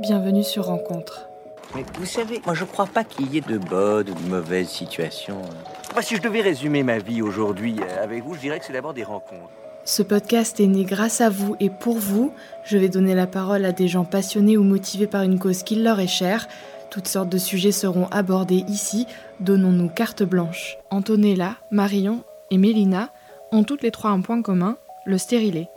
[0.00, 1.28] Bienvenue sur Rencontre.
[1.74, 4.70] Mais vous savez, moi je crois pas qu'il y ait de bonnes ou de mauvaises
[4.70, 5.42] situations.
[5.92, 8.72] Moi, si je devais résumer ma vie aujourd'hui euh, avec vous, je dirais que c'est
[8.72, 9.50] d'abord des rencontres.
[9.84, 12.32] Ce podcast est né grâce à vous et pour vous.
[12.64, 15.74] Je vais donner la parole à des gens passionnés ou motivés par une cause qui
[15.74, 16.48] leur est chère.
[16.90, 19.06] Toutes sortes de sujets seront abordés ici.
[19.40, 20.78] Donnons-nous carte blanche.
[20.90, 23.10] Antonella, Marion et Mélina
[23.52, 25.68] ont toutes les trois un point commun, le stérilet.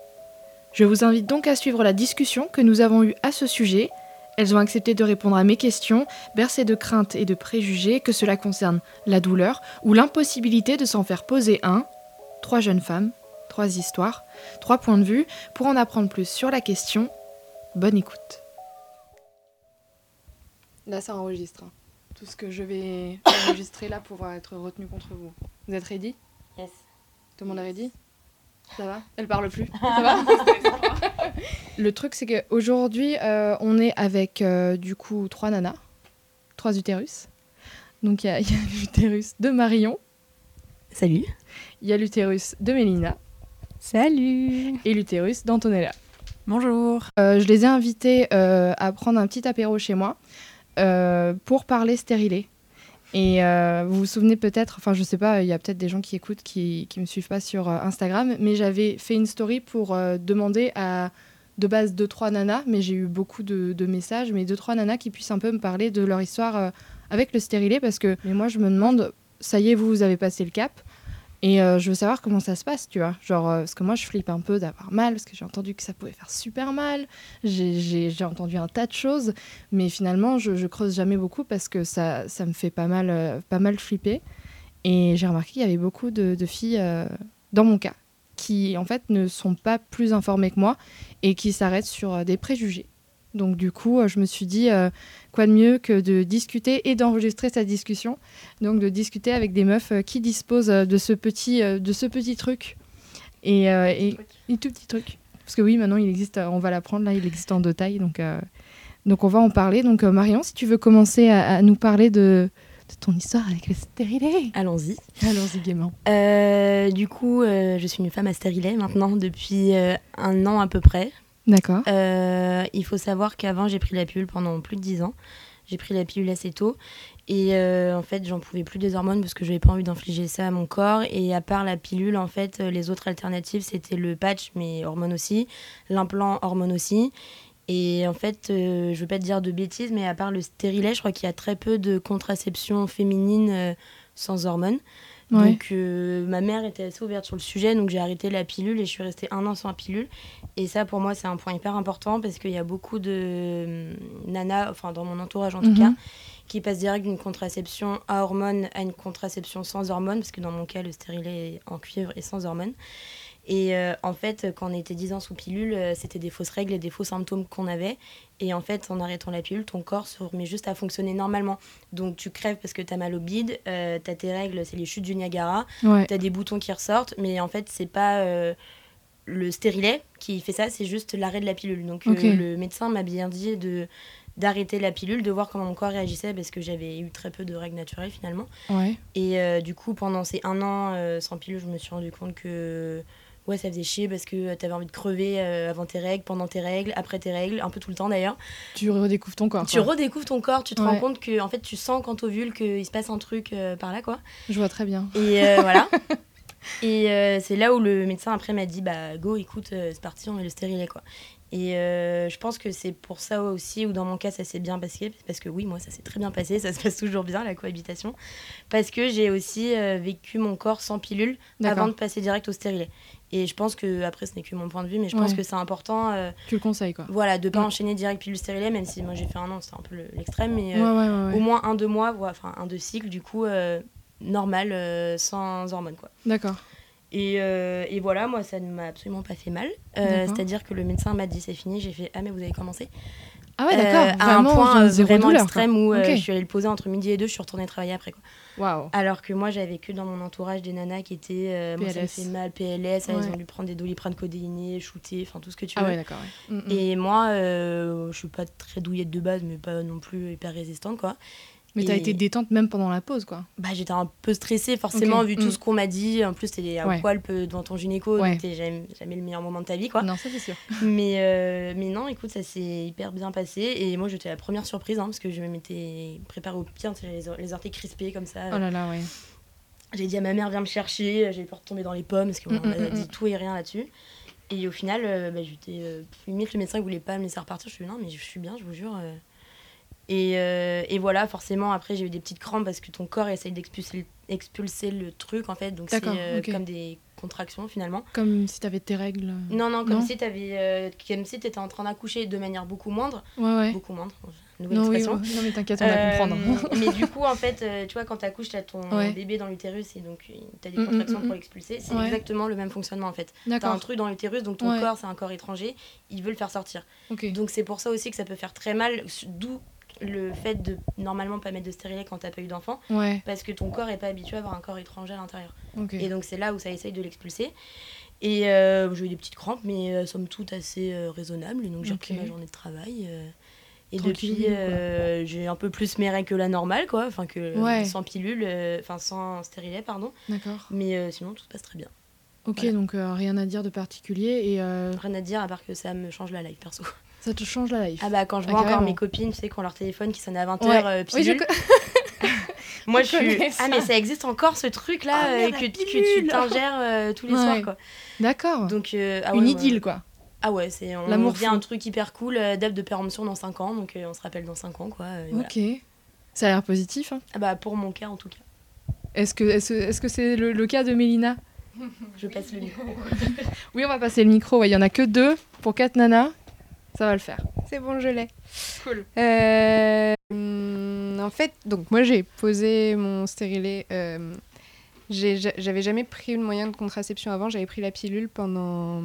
[0.71, 3.89] Je vous invite donc à suivre la discussion que nous avons eue à ce sujet.
[4.37, 8.11] Elles ont accepté de répondre à mes questions, bercées de craintes et de préjugés, que
[8.11, 11.85] cela concerne la douleur ou l'impossibilité de s'en faire poser un.
[12.41, 13.11] Trois jeunes femmes,
[13.49, 14.23] trois histoires,
[14.61, 15.25] trois points de vue.
[15.53, 17.09] Pour en apprendre plus sur la question,
[17.75, 18.41] bonne écoute.
[20.87, 21.63] Là, ça enregistre.
[21.63, 21.71] hein.
[22.13, 25.33] Tout ce que je vais enregistrer là pourra être retenu contre vous.
[25.67, 26.15] Vous êtes ready?
[26.57, 26.69] Yes.
[27.37, 27.91] Tout le monde est ready?
[28.77, 29.67] Ça va Elle parle plus.
[29.81, 30.23] Ça va
[31.77, 35.75] Le truc, c'est qu'aujourd'hui, euh, on est avec euh, du coup trois nanas,
[36.57, 37.27] trois utérus.
[38.03, 39.97] Donc il y a, l'utérus de Marion,
[40.91, 41.25] Salut.
[41.81, 43.17] il y a l'utérus de Mélina
[43.79, 44.79] Salut.
[44.85, 45.91] et l'utérus d'Antonella.
[46.47, 47.01] Bonjour.
[47.17, 50.17] Euh, je les ai invités euh, à prendre un petit apéro chez moi
[50.77, 52.47] euh, pour parler stérilé.
[53.17, 55.87] Et euh, vous vous souvenez peut-être, enfin je sais pas, il y a peut-être des
[55.87, 59.25] gens qui écoutent qui, qui me suivent pas sur euh, Instagram, mais j'avais fait une
[59.25, 61.11] story pour euh, demander à
[61.57, 64.75] de base deux trois nanas, mais j'ai eu beaucoup de, de messages, mais deux trois
[64.75, 66.73] nanas qui puissent un peu me parler de leur histoire
[67.09, 70.03] avec le stérilet parce que mais moi je me demande, ça y est vous vous
[70.03, 70.73] avez passé le cap.
[71.41, 73.15] Et euh, je veux savoir comment ça se passe, tu vois.
[73.21, 75.75] Genre, euh, parce que moi, je flippe un peu d'avoir mal, parce que j'ai entendu
[75.75, 77.07] que ça pouvait faire super mal.
[77.43, 79.33] J'ai- entendu un tas de choses,
[79.71, 83.09] mais finalement, je, je creuse jamais beaucoup parce que ça, ça me fait pas mal,
[83.09, 84.21] euh, pas mal flipper.
[84.83, 86.81] Et j'ai remarqué qu'il y avait beaucoup de, filles,
[87.53, 87.95] dans mon cas,
[88.35, 90.77] qui en fait ne sont pas plus informées que moi
[91.23, 92.85] et qui s'arrêtent sur des préjugés.
[93.35, 94.89] Donc du coup, euh, je me suis dit, euh,
[95.31, 98.17] quoi de mieux que de discuter et d'enregistrer cette discussion.
[98.61, 102.35] Donc de discuter avec des meufs euh, qui disposent de ce petit, de ce petit
[102.35, 102.77] truc.
[103.43, 104.17] Et, euh, et,
[104.49, 105.19] et tout petit truc.
[105.43, 107.99] Parce que oui, maintenant, il existe, on va l'apprendre, là, il existe en deux tailles.
[107.99, 108.39] Donc, euh,
[109.05, 109.83] donc on va en parler.
[109.83, 112.49] Donc euh, Marion, si tu veux commencer à, à nous parler de,
[112.89, 114.49] de ton histoire avec le stérilet.
[114.55, 114.95] Allons-y.
[115.21, 115.91] Allons-y gaiement.
[116.07, 120.59] Euh, du coup, euh, je suis une femme à stérilet maintenant depuis euh, un an
[120.59, 121.11] à peu près.
[121.47, 121.81] D'accord.
[121.87, 125.13] Euh, il faut savoir qu'avant, j'ai pris la pilule pendant plus de 10 ans.
[125.67, 126.77] J'ai pris la pilule assez tôt.
[127.27, 129.83] Et euh, en fait, j'en pouvais plus des hormones parce que je n'avais pas envie
[129.83, 131.03] d'infliger ça à mon corps.
[131.09, 134.85] Et à part la pilule, en fait, euh, les autres alternatives, c'était le patch, mais
[134.85, 135.47] hormones aussi,
[135.89, 137.11] l'implant, hormones aussi.
[137.67, 140.41] Et en fait, euh, je veux pas te dire de bêtises, mais à part le
[140.41, 143.75] stérilet, je crois qu'il y a très peu de contraception féminine
[144.13, 144.77] sans hormones.
[145.31, 145.51] Ouais.
[145.53, 148.79] Donc euh, ma mère était assez ouverte sur le sujet, donc j'ai arrêté la pilule
[148.79, 150.07] et je suis restée un an sans pilule.
[150.55, 153.11] Et ça pour moi c'est un point hyper important parce qu'il y a beaucoup de
[153.11, 153.93] euh,
[154.27, 155.77] nanas, enfin dans mon entourage en tout Mhm.
[155.79, 155.93] cas,
[156.47, 160.51] qui passent direct d'une contraception à hormones à une contraception sans hormones, parce que dans
[160.51, 162.73] mon cas le stérilet est en cuivre et sans hormones.
[163.47, 166.49] Et euh, en fait, quand on était 10 ans sous pilule, euh, c'était des fausses
[166.49, 167.97] règles et des faux symptômes qu'on avait.
[168.39, 171.59] Et en fait, en arrêtant la pilule, ton corps se remet juste à fonctionner normalement.
[171.93, 174.65] Donc tu crèves parce que tu as mal au bide, euh, tu as tes règles,
[174.65, 176.05] c'est les chutes du Niagara, Ouais.
[176.07, 178.53] tu as des boutons qui ressortent, mais en fait, c'est pas euh,
[179.25, 181.85] le stérilet qui fait ça, c'est juste l'arrêt de la pilule.
[181.85, 183.87] Donc le médecin m'a bien dit de
[184.37, 187.45] d'arrêter la pilule, de voir comment mon corps réagissait parce que j'avais eu très peu
[187.45, 188.47] de règles naturelles finalement.
[188.69, 188.95] Ouais.
[189.15, 192.11] Et euh, du coup, pendant ces un an euh, sans pilule, je me suis rendu
[192.11, 193.01] compte que
[193.47, 196.23] ouais, ça faisait chier parce que tu avais envie de crever euh, avant tes règles,
[196.23, 198.37] pendant tes règles, après tes règles, un peu tout le temps d'ailleurs.
[198.75, 199.65] Tu redécouvres ton corps.
[199.65, 199.91] Tu quoi.
[199.93, 200.87] redécouvres ton corps, tu te Ouais.
[200.87, 203.75] rends compte que en fait, tu sens quand t'ovules qu'il se passe un truc euh,
[203.75, 204.19] par là quoi.
[204.49, 205.07] Je vois très bien.
[205.15, 205.87] Et euh, voilà.
[206.81, 210.01] Et euh, c'est là où le médecin après m'a dit bah go écoute euh, c'est
[210.01, 211.03] parti on met le stérilet quoi.
[211.51, 214.59] Et euh, je pense que c'est pour ça aussi, ou dans mon cas, ça s'est
[214.59, 215.13] bien passé.
[215.27, 216.59] Parce que oui, moi, ça s'est très bien passé.
[216.59, 218.13] Ça se passe toujours bien, la cohabitation.
[218.69, 221.37] Parce que j'ai aussi euh, vécu mon corps sans pilule
[221.69, 222.89] avant de passer direct au stérilet.
[223.31, 225.33] Et je pense que, après, ce n'est que mon point de vue, mais je pense
[225.37, 227.05] que c'est important euh, Tu le conseilles, quoi.
[227.09, 227.65] voilà, de pas Mm.
[227.65, 230.09] enchaîner direct pilule stérilet, même si moi j'ai fait un an, c'était un peu le-
[230.13, 230.53] l'extrême.
[230.55, 233.45] Mais Ouais, au moins un, deux mois, enfin un, deux cycles, du coup,
[234.21, 236.09] normal, sans hormones, quoi.
[236.25, 236.55] D'accord.
[237.11, 239.67] Et, euh, et voilà, moi, ça ne m'a absolument pas fait mal.
[239.97, 240.25] Euh.
[240.27, 241.79] C'est-à-dire que le médecin m'a dit c'est fini.
[241.79, 242.89] J'ai fait ah mais vous avez commencé.
[243.57, 244.03] Ah ouais, d'accord.
[244.03, 247.11] Euh, à un point vraiment douleur, extrême où je suis allée le poser entre midi
[247.11, 247.27] et deux.
[247.27, 248.89] Je suis retournée travailler après quoi.
[248.91, 252.05] Alors que moi j'avais que dans mon entourage des nanas qui étaient moi ça me
[252.07, 252.11] PLS.
[252.15, 253.07] fait mal PLS.
[253.07, 253.27] Elles Ouais.
[253.33, 255.89] ont dû prendre des doliprane codéinés, shooter, enfin tout ce que tu Ah veux.
[255.91, 256.17] ouais, d'accord.
[256.49, 256.55] ouais.
[256.55, 256.71] Mm, mm.
[256.77, 260.97] Et moi, je suis pas très douillette de base, mais pas non plus hyper résistante,
[260.97, 261.15] quoi.
[261.75, 263.43] Mais t'as été détente même pendant la pause, quoi.
[263.57, 265.51] Bah, j'étais un peu stressée, forcément, vu tout Mm.
[265.51, 266.23] ce qu'on m'a dit.
[266.23, 267.01] En plus, t'es à Ouais.
[267.01, 268.31] poil peu devant ton gynéco, Ouais.
[268.31, 270.01] donc t'es jamais, jamais le meilleur moment de ta vie, quoi.
[270.01, 270.55] Non, ça c'est sûr.
[270.81, 273.61] Mais, euh, mais non, écoute, ça s'est hyper bien passé.
[273.77, 277.27] Et moi, j'étais la première surprise, hein, parce que je m'étais préparée au pire, les,
[277.27, 278.39] or- les orteils crispés comme ça.
[278.53, 279.01] Oh là là, ouais.
[279.93, 281.31] J'ai dit à ma mère, viens me chercher.
[281.33, 283.07] J'ai peur de tomber dans les pommes, parce qu'on Mm, mm, m'a mm, dit mm.
[283.07, 283.87] tout et rien là-dessus.
[284.51, 285.79] Et au final, euh, bah, j'étais.
[285.81, 287.69] euh, limite, le médecin ne voulait pas me laisser repartir.
[287.69, 288.95] Je suis non, mais je suis bien, je vous jure.
[290.09, 290.13] Euh.
[290.13, 293.27] Et, euh, et voilà, forcément, après, j'ai eu des petites crampes parce que ton corps
[293.29, 295.71] essaye d'expulser le- expulser le truc, en fait.
[295.71, 296.51] Donc, c'est euh, ok.
[296.51, 298.03] comme des contractions, finalement.
[298.13, 299.33] Comme si t'avais tes règles.
[299.49, 300.05] Non, non, comme Non.
[300.05, 300.91] si tu avais.
[301.07, 303.23] comme si étais en train d'accoucher de manière beaucoup moindre.
[303.37, 303.71] Ouais, ouais.
[303.71, 304.13] Beaucoup moindre.
[304.57, 305.21] Nouvelle Non, oui, expression.
[305.21, 305.35] ouais.
[305.35, 306.69] non, mais t'inquiète, on va Euh, comprendre.
[306.79, 308.79] mais du coup, en fait, euh, tu vois, quand tu accouches, tu as ton
[309.13, 311.79] bébé dans l'utérus et donc tu as des Mm, mm, contractions mm, pour l'expulser.
[311.81, 313.33] C'est exactement le même fonctionnement en fait.
[313.43, 315.75] Tu as un truc dans l'utérus, donc ton corps, c'est un corps étranger,
[316.09, 316.85] il veut le faire sortir.
[317.09, 317.31] Ok.
[317.33, 319.59] Donc c'est pour ça aussi que ça peut faire très mal, d'où
[320.01, 323.43] le fait de normalement pas mettre de stérilet quand t'as pas eu d'enfant, Ouais, parce
[323.43, 325.53] que ton corps est pas habitué à avoir un corps étranger à l'intérieur.
[325.91, 327.51] Et donc c'est là où ça essaye de l'expulser.
[328.21, 331.69] Et euh, j'ai eu des petites crampes, mais euh, somme toute assez euh, raisonnables.
[331.69, 332.19] Donc j'ai repris Ok.
[332.21, 333.07] ma journée de travail.
[333.09, 333.27] euh,
[333.91, 337.05] et Tranquille, depuis, j'ai un peu plus mes règles que la normale, quoi.
[337.07, 337.83] Enfin, que Ouais.
[337.85, 338.45] sans pilule,
[338.79, 340.11] enfin sans stérilet, pardon.
[340.29, 340.67] D'accord.
[340.71, 341.87] Mais sinon, tout se passe très bien.
[342.45, 342.71] Ok, Voilà.
[342.73, 346.09] donc rien à dire de particulier et Rien à dire à part que ça me
[346.09, 346.83] change la life perso.
[347.25, 348.01] Ça te change la life.
[348.03, 350.11] Ah bah quand je Ah, vois encore mes copines, tu sais, qui ont leur téléphone
[350.11, 350.81] qui sonne à 20h, Ouais.
[350.85, 351.33] euh, Oui, je
[352.87, 353.41] Moi je je suis.
[353.59, 357.25] Ah mais ça existe encore ce truc là Ah, merde, que, tu t'ingères euh, tous
[357.27, 357.39] les Ouais.
[357.39, 357.77] soirs quoi.
[358.19, 358.67] D'accord.
[358.67, 360.03] Donc euh, ah ouais, Une idylle, quoi.
[360.43, 363.59] Ah ouais, c'est on L'amour un truc hyper cool, euh, date de péremption dans 5
[363.61, 365.05] ans, donc euh, on se rappelle dans 5 ans quoi.
[365.07, 365.47] euh, voilà.
[365.47, 365.59] Ok.
[366.35, 367.11] Ça a l'air positif.
[367.13, 367.21] hein.
[367.33, 368.37] Ah bah pour mon cas en tout cas.
[369.15, 371.37] Est-ce que est-ce est-ce que c'est le, le cas de Mélina?
[372.17, 372.83] Je passe le micro.
[373.73, 374.59] Oui, on va passer le micro.
[374.59, 376.29] ouais, Il y en a que deux pour quatre nanas.
[376.97, 377.39] Ça va le faire.
[377.69, 378.27] C'est bon, je l'ai.
[378.83, 379.05] Cool.
[379.17, 380.15] Euh,
[381.19, 383.85] en fait, donc moi j'ai posé mon stérilet.
[383.91, 384.33] euh,
[385.09, 387.49] J'avais jamais pris le moyen de contraception avant.
[387.49, 389.01] J'avais pris la pilule pendant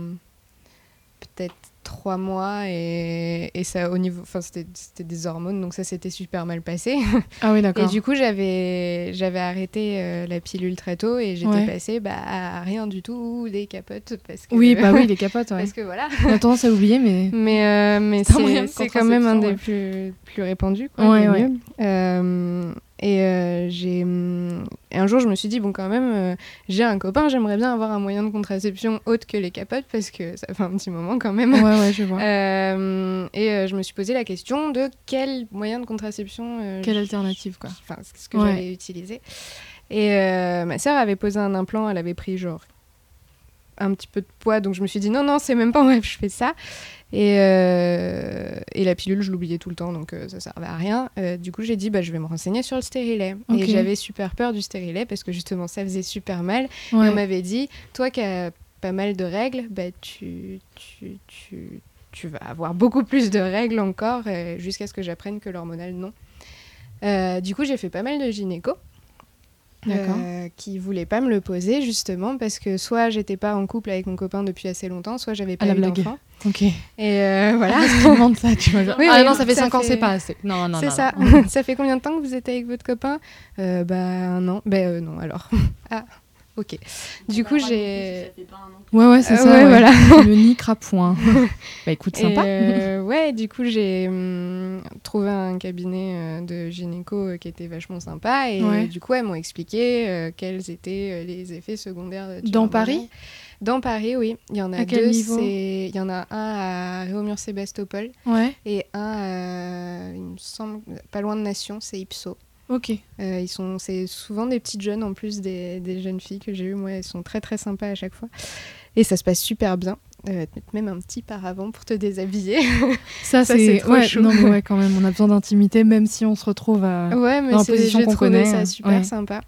[1.20, 1.54] peut-être
[1.90, 6.08] trois mois et, et ça au niveau, enfin c'était c'était des hormones donc ça s'était
[6.08, 6.96] super mal passé.
[7.42, 7.88] Ah oui, Et d'accord.
[7.88, 11.66] du coup j'avais j'avais arrêté euh, la pilule très tôt et j'étais Ouais.
[11.66, 15.50] passée bah, à rien du tout des capotes parce que Oui, bah oui, les capotes,
[15.50, 15.58] ouais.
[15.62, 16.08] parce que voilà.
[16.24, 17.28] On a tendance à oublier, mais.
[17.32, 20.90] Mais, euh, mais C'est quand même un des plus, plus répandus.
[20.94, 21.48] Quoi, Ouais, le ouais.
[21.48, 21.56] mieux.
[21.80, 26.12] Euh, et euh, j'ai hum, et un jour, je me suis dit, bon, quand même,
[26.14, 26.36] euh,
[26.68, 30.10] j'ai un copain, j'aimerais bien avoir un moyen de contraception autre que les capotes parce
[30.10, 31.54] que ça fait un petit moment quand même.
[31.54, 32.18] Ouais, ouais, je vois.
[32.70, 36.80] Euh, et je me suis posé la question de quel moyen de contraception.
[36.82, 37.70] Quelle je- alternative, quoi.
[37.88, 38.48] Enfin, ce que Ouais.
[38.50, 39.20] j'allais utiliser.
[39.90, 40.10] Et
[40.66, 42.60] ma sœur avait posé un implant, elle avait pris genre
[43.78, 45.82] un petit peu de poids, donc je me suis dit non, non, c'est même pas
[45.82, 46.52] en rêve, je fais ça.
[47.12, 50.76] Et, euh, et la pilule, je l'oubliais tout le temps, donc euh, ça servait à
[50.76, 51.10] rien.
[51.18, 53.36] Euh, du coup, j'ai dit, bah, je vais me renseigner sur le stérilet.
[53.56, 56.64] Et j'avais super peur du stérilet parce que justement, ça faisait super mal.
[56.64, 61.80] Et on m'avait dit, toi qui as pas mal de règles, bah, tu, tu, tu,
[62.12, 65.94] tu vas avoir beaucoup plus de règles encore euh, jusqu'à ce que j'apprenne que l'hormonal,
[65.94, 66.12] non.
[67.40, 68.72] Du coup, j'ai fait pas mal de gynéco.
[69.88, 73.88] Euh, qui voulaient pas me le poser justement parce que soit j'étais pas en couple
[73.88, 76.18] avec mon copain depuis assez longtemps, soit j'avais pas la eu d'enfant.
[76.46, 76.62] Ok.
[76.62, 77.74] Et euh, voilà.
[77.78, 78.80] Ah, demande ça, tu vois.
[78.98, 80.36] Oui, ah oui, non, ça fait ça 5 ans, c'est pas assez.
[80.42, 81.12] Non, non, C'est non, ça.
[81.18, 81.44] non.
[81.48, 83.18] ça fait combien de temps que vous êtes avec votre copain?
[83.58, 84.62] Euh, Bah un an.
[84.64, 85.48] Bah euh, non alors.
[85.90, 86.04] ah
[86.56, 86.78] ok.
[87.28, 88.32] Du coup j'ai.
[88.92, 89.44] Ouais, ouais, c'est Euh, ça.
[89.44, 89.68] ouais, ouais.
[89.68, 89.90] voilà.
[90.24, 91.14] Le nid crapouin.
[91.86, 92.42] bah écoute, Et, sympa.
[92.44, 97.66] euh, ouais, du coup, j'ai hum, trouvé un cabinet euh, de gynéco euh, qui était
[97.68, 98.50] vachement sympa.
[98.50, 98.86] Et Ouais.
[98.86, 102.42] du coup, elles m'ont expliqué euh, quels étaient euh, les effets secondaires.
[102.42, 102.66] du Dans.
[102.66, 103.08] Paris?
[103.60, 104.36] Dans Paris, oui.
[104.50, 105.38] Il y en a À quel deux.
[105.40, 108.54] Il y en a un à Réaumur-Sébastopol Ouais.
[108.64, 112.36] et un, à, il me semble, pas loin de Nation, c'est Ipso.
[112.70, 112.90] Ok.
[113.20, 116.54] Euh, ils sont, c'est souvent des petites jeunes en plus des, des jeunes filles que
[116.54, 116.74] j'ai eues.
[116.74, 118.28] Moi, elles sont très très sympas à chaque fois.
[118.96, 119.98] Et ça se passe super bien.
[120.28, 122.60] Euh, même un petit paravent pour te déshabiller.
[123.22, 124.20] Ça, Ça, c'est ouais, chou.
[124.20, 127.08] Non, mais ouais, quand même, on a besoin d'intimité, même si on se retrouve à.
[127.16, 129.02] Ouais, mais Dans la position qu'on connaît, ça euh, super ouais.
[129.04, 129.40] sympa.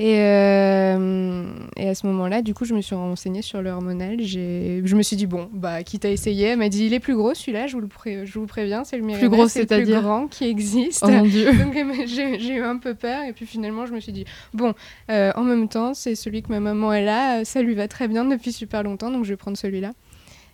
[0.00, 1.44] Et, euh,
[1.76, 4.20] et à ce moment-là, du coup, je me suis renseignée sur le hormonal.
[4.22, 7.14] Je me suis dit, bon, bah, quitte à essayer, elle m'a dit, il est plus
[7.14, 9.66] gros celui-là, je vous le, pré- je vous préviens, c'est le Mirena, gros, c'est le
[9.76, 11.04] plus grand qui existe.
[11.06, 11.50] Oh mon dieu.
[11.58, 11.74] Donc
[12.06, 14.74] j'ai eu un peu peur et puis finalement je me suis dit bon
[15.10, 18.08] euh, en même temps c'est celui que ma maman elle a ça lui va très
[18.08, 19.92] bien depuis super longtemps donc je vais prendre celui-là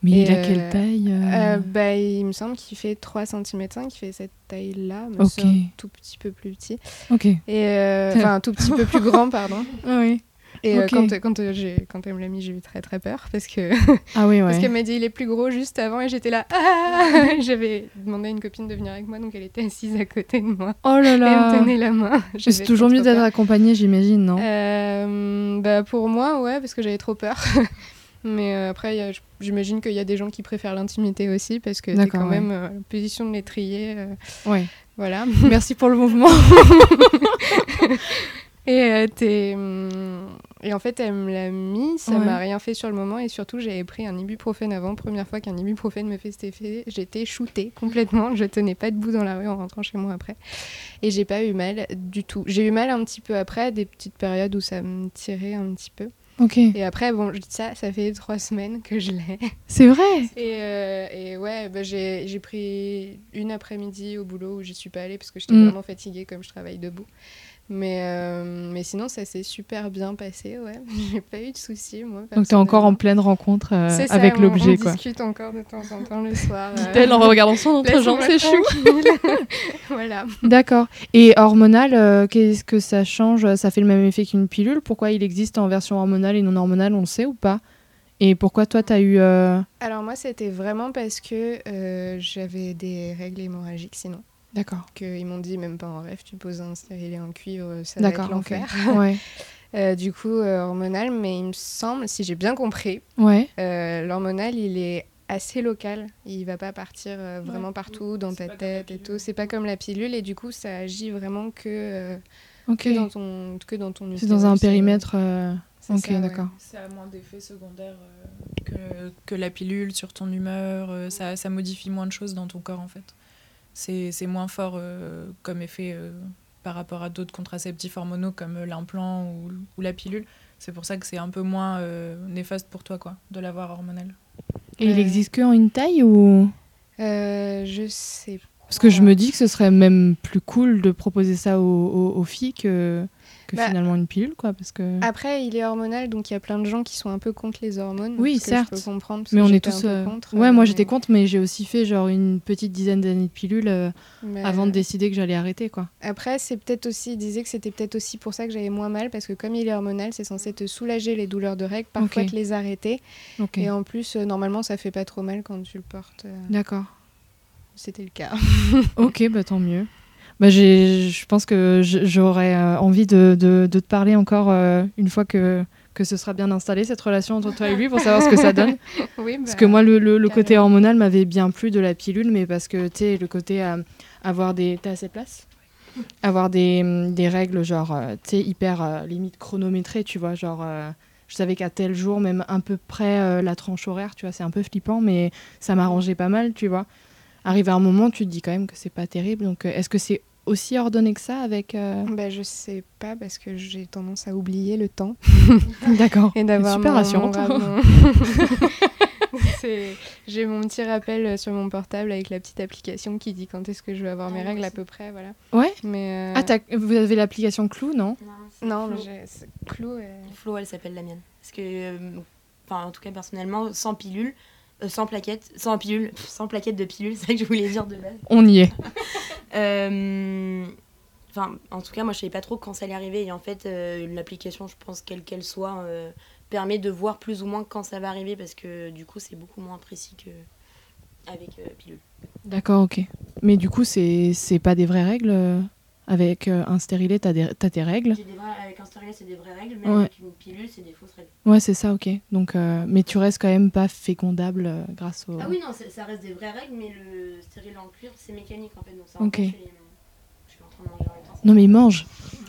[0.02, 2.95] Mais Et, il a euh, quelle taille euh Euh, bah, il me semble qu'il fait
[2.95, 5.30] 3 cm 5 il fait cette taille là mais Ok.
[5.35, 6.78] c'est un tout petit peu plus petit
[7.11, 7.26] Ok.
[7.26, 10.23] et euh, enfin un tout petit peu plus grand pardon Ah oui.
[10.62, 13.47] Et quand, quand, j'ai- quand elle me l'a mis, j'ai eu très très peur parce
[13.47, 13.71] que
[14.14, 16.45] Ah oui, parce qu'elle m'a dit il est plus gros juste avant et j'étais là.
[16.52, 20.04] Ah J'avais demandé à une copine de venir avec moi, donc elle était assise à
[20.04, 20.75] côté de moi.
[20.85, 21.59] Oh là Et elle me là.
[21.59, 22.23] tenait la main.
[22.38, 23.25] C'est toujours mieux d'être peur.
[23.25, 25.61] accompagné, j'imagine, non?
[25.62, 27.37] Bah pour moi, ouais, parce que j'avais trop peur.
[28.23, 31.91] Mais euh, après, j'imagine qu'il y a des gens qui préfèrent l'intimité aussi, parce que
[31.93, 32.41] D'accord, quand ouais.
[32.41, 33.95] même euh, position de l'étrier.
[33.97, 34.07] euh,
[34.47, 34.65] Ouais.
[34.97, 35.25] voilà.
[35.49, 36.29] Merci pour le mouvement.
[38.67, 40.29] Et, euh, hum,
[40.62, 42.19] et en fait, elle me l'a mis, ça Ouais.
[42.25, 43.19] m'a rien fait sur le moment.
[43.19, 44.95] Et surtout, j'avais pris un ibuprofène avant.
[44.95, 48.37] Première fois qu'un ibuprofène me fait cet effet, j'étais shootée complètement.
[48.37, 50.37] Je tenais pas debout dans la rue en rentrant chez moi après.
[51.03, 52.45] Et j'ai pas eu mal du tout.
[52.47, 55.75] J'ai eu mal un petit peu après, des petites périodes où ça me tirait un
[55.75, 56.09] petit peu.
[56.40, 56.59] Ok.
[56.59, 59.38] Et après, bon, je ça, ça fait trois semaines que je l'ai.
[59.68, 60.23] C'est vrai.
[60.37, 64.90] Et, euh, et ouais, bah, j'ai j'ai pris une après-midi au boulot où j'y suis
[64.90, 65.64] pas allée parce que j'étais Mm.
[65.64, 67.06] vraiment fatiguée comme je travaille debout.
[67.73, 70.81] Mais, euh, mais sinon, ça s'est super bien passé, ouais.
[71.12, 72.23] J'ai pas eu de soucis, moi.
[72.35, 74.93] Donc t'es encore en pleine rencontre euh, ça, avec on- l'objet, on quoi.
[74.93, 76.73] discute encore de temps en temps le soir.
[76.77, 78.57] euh, Dit-elle en regardant son entrejambe, c'est chou.
[79.89, 80.27] voilà.
[80.43, 80.87] D'accord.
[81.15, 83.55] Et hormonal, euh, qu'est-ce que ça change?
[83.55, 84.81] Ça fait le même effet qu'une pilule?
[84.81, 87.61] Pourquoi il existe en version hormonale et non hormonale, on le sait ou pas?
[88.19, 89.19] Et pourquoi toi, t'as eu...
[89.19, 94.23] euh, Alors moi, c'était vraiment parce que euh, j'avais des règles hémorragiques sinon.
[94.54, 94.87] D'accord.
[94.95, 98.09] Qu'ils m'ont dit, même pas en rêve, tu poses un stérilet en cuivre, ça va
[98.09, 98.69] être l'enfer.
[98.97, 99.16] Ouais.
[99.73, 103.49] Euh, du coup, euh, hormonal, mais il me semble, si j'ai bien compris, Ouais.
[103.61, 106.09] euh, l'hormonal, il est assez local.
[106.26, 107.75] Il va pas partir euh, vraiment Ouais.
[107.75, 109.21] partout dans ta tête et tout.
[109.21, 112.16] C'est pas comme la pilule et du coup, ça agit vraiment que, euh,
[112.66, 115.12] dans ton que dans ton C'est dans un périmètre...
[115.14, 115.54] euh,
[115.88, 116.49] Ok, d'accord.
[116.59, 120.88] Ça a moins d'effets secondaires euh, que, que la pilule sur ton humeur.
[120.90, 123.14] euh, ça, ça modifie moins de choses dans ton corps, en fait.
[123.75, 126.11] C'est c'est moins fort euh, comme effet euh,
[126.62, 130.25] par rapport à d'autres contraceptifs hormonaux comme euh, l'implant ou, ou la pilule.
[130.59, 133.71] C'est pour ça que c'est un peu moins euh, néfaste pour toi, quoi, de l'avoir
[133.71, 134.15] hormonal.
[134.79, 136.50] Et il existe que en une taille ou...
[136.99, 140.91] Euh, je sais Parce que je me dis que ce serait même plus cool de
[140.91, 143.07] proposer ça aux, aux- aux filles que,
[143.50, 144.52] que Bah, finalement une pilule, quoi.
[144.52, 144.99] Parce que...
[145.02, 147.33] Après, il est hormonal, donc il y a plein de gens qui sont un peu
[147.33, 148.14] contre les hormones.
[148.19, 148.69] Oui, que certes.
[148.73, 149.25] Je peux comprendre.
[149.25, 149.83] parce mais on est tous.
[149.85, 152.73] euh, contre, Ouais, euh, moi mais- j'étais contre, mais j'ai aussi fait genre une petite
[152.73, 153.90] dizaine d'années de pilules euh,
[154.23, 155.88] mais- avant de décider que j'allais arrêter, quoi.
[156.00, 158.88] Après, c'est peut-être aussi, il disait que c'était peut-être aussi pour ça que j'avais moins
[158.88, 161.88] mal, parce que comme il est hormonal, c'est censé te soulager les douleurs de règles,
[161.92, 162.30] parfois Ok.
[162.30, 163.00] te les arrêter.
[163.38, 163.59] Ok.
[163.59, 166.25] Et en plus, euh, normalement, ça fait pas trop mal quand tu le portes.
[166.25, 166.85] euh, D'accord.
[167.76, 168.30] C'était le cas.
[168.97, 169.87] Ok, bah tant mieux.
[170.40, 175.11] Bah, je pense que j'aurais euh, envie de, de- de te parler encore euh, une
[175.11, 178.23] fois que, que ce sera bien installé, cette relation entre toi et lui, pour savoir
[178.23, 178.76] ce que ça donne.
[179.18, 181.94] oui, Parce bah, que moi, le, le- le côté hormonal m'avait bien plu de la
[181.94, 183.82] pilule, mais parce que, tu sais, le côté euh,
[184.25, 184.78] avoir des...
[184.80, 185.47] T'as assez de place?
[186.23, 190.35] Avoir des, hum, des règles, genre, euh, tu sais, hyper euh, limite chronométrées, tu vois,
[190.35, 190.61] genre...
[190.62, 190.90] euh,
[191.28, 194.42] je savais qu'à tel jour, même un peu près la tranche horaire, tu vois, c'est
[194.42, 195.30] un peu flippant, mais
[195.61, 196.87] ça m'arrangeait pas mal, tu vois.
[197.44, 199.44] Arrivé à un moment, tu te dis quand même que c'est pas terrible.
[199.44, 201.75] Donc, est-ce que c'est aussi ordonné que ça avec...
[201.75, 205.16] euh, bah, je sais pas, parce que j'ai tendance à oublier le temps.
[205.99, 206.32] D'accord.
[206.35, 207.00] Et d'avoir Super mon-
[209.61, 209.94] C'est-
[210.26, 213.82] J'ai mon petit rappel sur mon portable avec la petite application qui dit quand est-ce
[213.82, 215.32] que je vais avoir mes Ah, règles moi à peu près, voilà.
[215.52, 218.16] Ouais Mais euh, Ah, vous avez l'application Clou, non?
[218.62, 219.99] Non, mais j'ai c'est Clou.
[219.99, 221.20] et- Flo, elle s'appelle la mienne.
[221.40, 222.18] Parce que, euh,
[222.66, 224.35] enfin, en tout cas, personnellement, sans pilule,
[224.83, 227.87] euh, sans plaquette, sans pilule, sans plaquette de pilule, c'est ça que je voulais dire
[227.87, 228.17] de base.
[228.29, 228.73] On y est.
[229.53, 230.65] Euh,
[231.31, 233.25] Enfin, en tout cas, moi, je savais pas trop quand ça allait arriver.
[233.25, 235.85] Et en fait, euh, l'application, je pense, quelle qu'elle soit,
[236.51, 239.35] permet de voir plus ou moins quand ça va arriver parce que du coup, c'est
[239.35, 240.31] beaucoup moins précis que
[241.33, 241.99] avec pilule.
[242.45, 243.01] D'accord, ok.
[243.43, 245.65] Mais du coup, c'est c'est pas des vraies règles
[246.12, 249.12] Avec euh, un stérilet, t'as des- t'as tes règles J'ai des vrais- avec un stérilet,
[249.12, 249.95] c'est des vraies règles, mais Ouais.
[250.00, 251.29] avec une pilule, c'est des fausses règles.
[251.47, 252.09] Ouais, c'est ça, ok.
[252.33, 255.38] Donc, euh, mais tu restes quand même pas fécondable euh, grâce au.
[255.40, 258.73] Ah oui, non, ça reste des vraies règles, mais le stérilet en cuivre, c'est mécanique
[258.76, 258.97] en fait.
[258.97, 259.38] Donc ça Ok.
[259.38, 259.71] empêche les.
[260.49, 261.40] Je suis en train de manger en même temps.
[261.45, 262.07] Non, mais mange.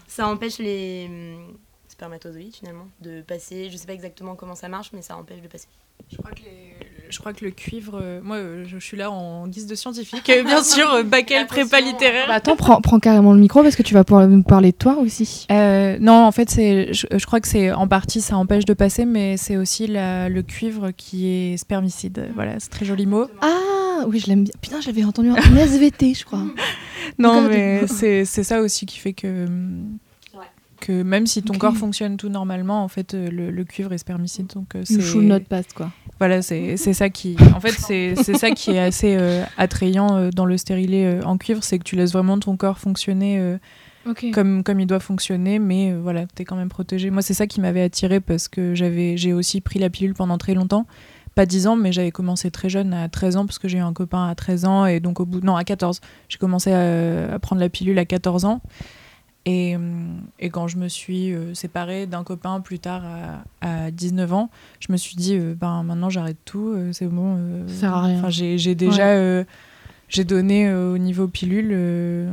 [0.08, 1.54] Ça empêche les hum,
[2.02, 3.70] spermatozoïdes finalement de passer.
[3.72, 5.68] Je sais pas exactement comment ça marche, mais ça empêche de passer.
[6.12, 6.76] Je crois que, les-
[7.12, 10.28] je crois que le cuivre, euh, moi euh, je, suis là en guise de scientifique,
[10.32, 10.88] euh, bien sûr,
[11.30, 12.26] La prépa littéraire.
[12.28, 14.78] Bah, attends, prends, prends carrément le micro parce que tu vas pouvoir nous parler de
[14.78, 15.46] toi aussi.
[15.52, 18.74] Euh, non, en fait, c'est, je, je crois que c'est en partie ça empêche de
[18.74, 22.30] passer, mais c'est aussi la- le cuivre qui est spermicide.
[22.34, 23.28] Voilà, c'est très joli mot.
[23.42, 24.54] Ah, oui, je l'aime bien.
[24.60, 26.44] Putain, j'avais entendu un SVT, je crois.
[27.20, 29.98] Non, mais c'est, c'est ça aussi qui fait que, hum.
[30.82, 33.98] Que même si ton corps fonctionne tout normalement, en fait, euh, le, le cuivre est
[33.98, 34.48] spermicide.
[34.48, 34.98] Donc, euh, c'est...
[34.98, 35.92] de notre passe, quoi.
[36.22, 37.36] Voilà, c'est c'est ça qui.
[37.56, 41.24] En fait, c'est c'est ça qui est assez euh, attrayant euh, dans le stérilet euh,
[41.24, 43.58] en cuivre, c'est que tu laisses vraiment ton corps fonctionner
[44.32, 47.10] comme, comme il doit fonctionner, mais voilà, t'es quand même protégé.
[47.10, 50.38] Moi, c'est ça qui m'avait attiré parce que j'avais, j'ai aussi pris la pilule pendant
[50.38, 50.86] très longtemps.
[51.34, 53.82] Pas 10 ans, mais j'avais commencé très jeune, à 13 ans, parce que j'ai eu
[53.82, 55.40] un copain à 13 ans, et donc au bout.
[55.42, 56.02] Non, à 14.
[56.30, 58.62] J'ai commencé à, à prendre la pilule à 14 ans.
[59.46, 63.04] Et, hum, et quand je me suis euh, séparée d'un copain plus tard
[63.62, 67.08] à, à 19 ans, je me suis dit, euh, ben maintenant j'arrête tout, euh, c'est
[67.08, 67.36] bon.
[67.40, 68.30] euh, Ça sert à rien.
[68.30, 69.08] J'ai déjà.
[69.08, 69.44] euh,
[70.10, 72.32] j'ai donné euh, au niveau pilule, euh,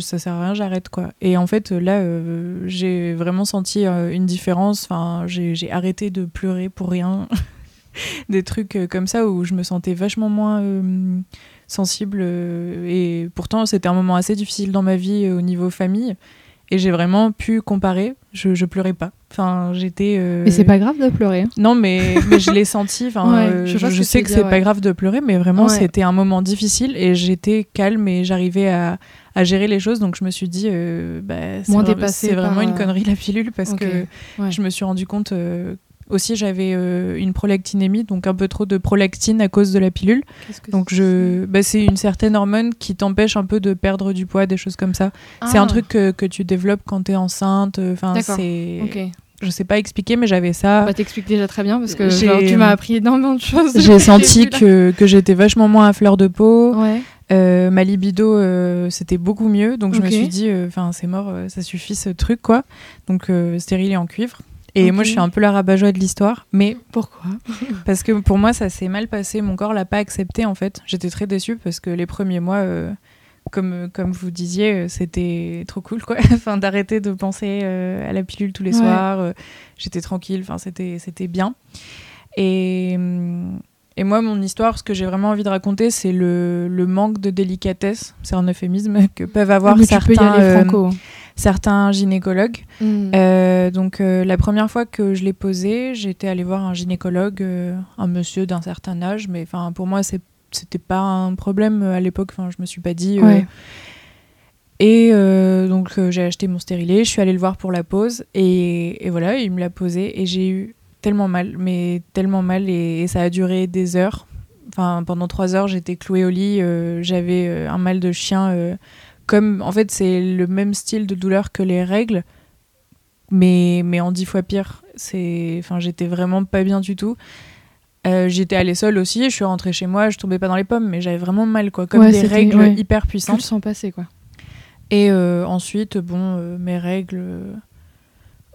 [0.00, 1.12] ça sert à rien, j'arrête quoi.
[1.20, 4.84] Et en fait, euh, là, euh, j'ai vraiment senti euh, une différence.
[4.84, 7.28] Enfin, j'ai arrêté de pleurer pour rien.
[8.28, 11.20] Des trucs euh, comme ça où je me sentais vachement moins euh,
[11.66, 12.18] sensible.
[12.20, 16.16] euh, et pourtant, c'était un moment assez difficile dans ma vie euh, au niveau famille.
[16.70, 18.14] Et j'ai vraiment pu comparer.
[18.34, 19.10] Je, je pleurais pas.
[19.32, 20.16] Enfin, j'étais.
[20.18, 21.44] euh, Mais c'est pas grave de pleurer.
[21.56, 23.06] non, mais, mais je l'ai senti.
[23.08, 25.68] Enfin, Ouais, euh, je sais que c'est pas grave de pleurer, mais vraiment, Ouais.
[25.78, 28.98] c'était un moment difficile et j'étais calme et j'arrivais à,
[29.34, 29.98] à gérer les choses.
[29.98, 31.64] Donc, je me suis dit, euh, bah,
[32.08, 34.04] c'est vraiment par, une euh, connerie la pilule parce que
[34.50, 35.32] je me suis rendu compte.
[36.10, 39.78] Euh, aussi, j'avais euh, une prolactinémie, donc un peu trop de prolactine à cause de
[39.78, 40.22] la pilule.
[40.62, 44.26] Que Donc, je, bah, c'est une certaine hormone qui t'empêche un peu de perdre du
[44.26, 45.10] poids, des choses comme ça.
[45.46, 47.78] C'est Ah, un truc que, que tu développes quand t'es enceinte.
[47.78, 48.36] Enfin, D'accord.
[48.36, 48.80] c'est.
[48.82, 48.98] Ok.
[49.40, 50.84] Je sais pas expliquer, mais j'avais ça.
[50.84, 53.70] Bah, t'expliques déjà très bien parce que genre, tu m'as appris énormément de choses.
[53.76, 56.74] J'ai senti que, que j'étais vachement moins à fleur de peau.
[56.74, 57.00] Ouais.
[57.30, 59.76] Euh, ma libido, euh, c'était beaucoup mieux.
[59.76, 62.64] Donc je me suis dit, enfin c'est mort, euh, ça suffit ce truc quoi.
[63.06, 64.38] Donc euh, stérile et en cuivre.
[64.86, 67.22] Et moi je suis un peu la rabat-joie de l'histoire, mais Pourquoi?
[67.84, 69.40] parce que pour moi ça s'est mal passé.
[69.42, 70.80] Mon corps l'a pas accepté en fait.
[70.86, 72.92] J'étais très déçue parce que les premiers mois, euh,
[73.50, 76.16] comme comme vous disiez, euh, c'était trop cool quoi.
[76.32, 78.80] enfin d'arrêter de penser euh, à la pilule tous les Ouais.
[78.82, 79.18] soirs.
[79.20, 79.32] euh,
[79.76, 80.40] J'étais tranquille.
[80.42, 81.54] Enfin c'était c'était bien.
[82.36, 82.96] Et
[83.96, 87.18] et moi, mon histoire, ce que j'ai vraiment envie de raconter, c'est le, le manque
[87.20, 90.60] de délicatesse, c'est un euphémisme, que peuvent avoir Mais tu peux y certains, aller euh,
[90.62, 90.90] franco.
[91.38, 92.64] Certains gynécologues.
[92.80, 93.12] Mm.
[93.14, 97.40] Euh, donc, euh, la première fois que je l'ai posé, j'étais allée voir un gynécologue,
[97.40, 102.00] euh, un monsieur d'un certain âge, mais enfin, pour moi, c'était pas un problème à
[102.00, 102.30] l'époque.
[102.32, 103.20] Enfin, je me suis pas dit.
[103.20, 103.46] Ouais.
[104.80, 105.10] Et
[105.68, 109.10] donc, j'ai acheté mon stérilet, je suis allée le voir pour la pose, et, et
[109.10, 113.06] voilà, il me l'a posé, et j'ai eu tellement mal, mais tellement mal, et, et
[113.06, 114.26] ça a duré des heures.
[114.68, 118.50] Enfin, pendant trois heures, j'étais clouée au lit, euh, j'avais euh, un mal de chien.
[118.50, 118.76] euh,
[119.28, 122.24] comme, en fait, c'est le même style de douleur que les règles,
[123.30, 124.82] mais, mais en dix fois pire.
[124.96, 127.16] C'est, enfin, j'étais vraiment pas bien du tout.
[128.06, 130.64] Euh, j'étais allée seule aussi, je suis rentrée chez moi, je tombais pas dans les
[130.64, 132.74] pommes, mais j'avais vraiment mal, quoi, comme Ouais, des règles ouais.
[132.74, 133.40] hyper puissantes.
[133.42, 134.04] sens passer quoi.
[134.90, 137.20] Et euh, ensuite, bon, euh, mes règles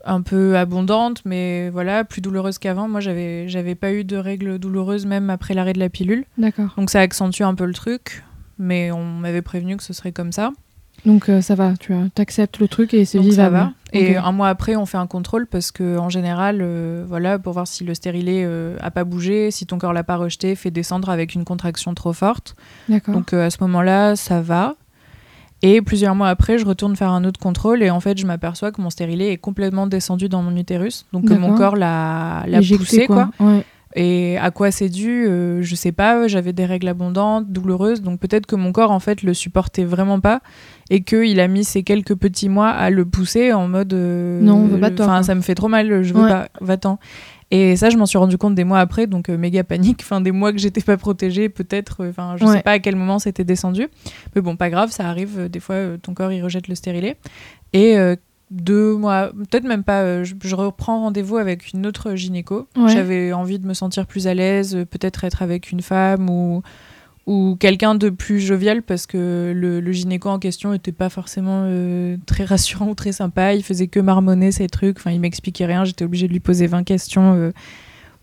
[0.05, 2.88] un peu abondantes, mais voilà, plus douloureuses qu'avant.
[2.89, 6.25] Moi, j'avais, j'avais pas eu de règles douloureuses même après l'arrêt de la pilule.
[6.38, 6.73] D'accord.
[6.77, 8.23] Donc ça accentue un peu le truc,
[8.63, 10.52] mais on m'avait prévenu que ce serait comme ça.
[11.06, 13.56] Donc euh, ça va, tu acceptes le truc et c'est Donc ça vivable.
[13.56, 13.71] va.
[13.91, 17.54] Et un mois après, on fait un contrôle parce que en général, euh, voilà, pour
[17.54, 20.71] voir si le stérilet euh, a pas bougé, si ton corps l'a pas rejeté, fait
[20.71, 22.56] descendre avec une contraction trop forte.
[23.08, 24.76] Donc euh, à ce moment-là, ça va.
[25.62, 28.71] Et plusieurs mois après, je retourne faire un autre contrôle et en fait, je m'aperçois
[28.71, 31.06] que mon stérilet est complètement descendu dans mon utérus.
[31.13, 32.43] Donc que mon corps l'a,
[32.78, 33.30] poussé, quoi.
[33.39, 33.63] Ouais.
[33.95, 36.27] Et à quoi c'est dû euh, Je sais pas.
[36.27, 40.19] J'avais des règles abondantes, douloureuses, donc peut-être que mon corps en fait le supportait vraiment
[40.19, 40.41] pas
[40.89, 43.93] et qu'il a mis ces quelques petits mois à le pousser en mode.
[43.93, 46.03] euh, Non, on veut pas Enfin, ça me fait trop mal.
[46.03, 46.29] Je veux Ouais.
[46.29, 46.47] pas.
[46.62, 46.97] Va-t'en.
[47.51, 49.99] Et ça, je m'en suis rendu compte des mois après, donc euh, méga panique.
[50.01, 52.01] Enfin, des mois que j'étais pas protégée, peut-être.
[52.03, 52.53] euh, Enfin, je Ouais.
[52.58, 53.89] sais pas à quel moment c'était descendu.
[54.36, 55.49] Mais bon, pas grave, ça arrive.
[55.49, 57.15] des fois, ton corps il rejette le stérilet.
[57.73, 57.95] Et
[58.53, 60.01] deux mois, peut-être même pas.
[60.01, 62.67] euh, je, je reprends rendez-vous avec une autre gynéco.
[62.77, 62.91] Ouais.
[62.93, 66.61] J'avais envie de me sentir plus à l'aise, euh, peut-être être avec une femme ou
[67.25, 71.63] ou quelqu'un de plus jovial parce que le, le gynéco en question était pas forcément
[71.67, 73.53] euh, très rassurant ou très sympa.
[73.53, 74.97] Il faisait que marmonner ces trucs.
[74.97, 75.85] Enfin, il m'expliquait rien.
[75.85, 77.51] J'étais obligée de lui poser 20 questions euh,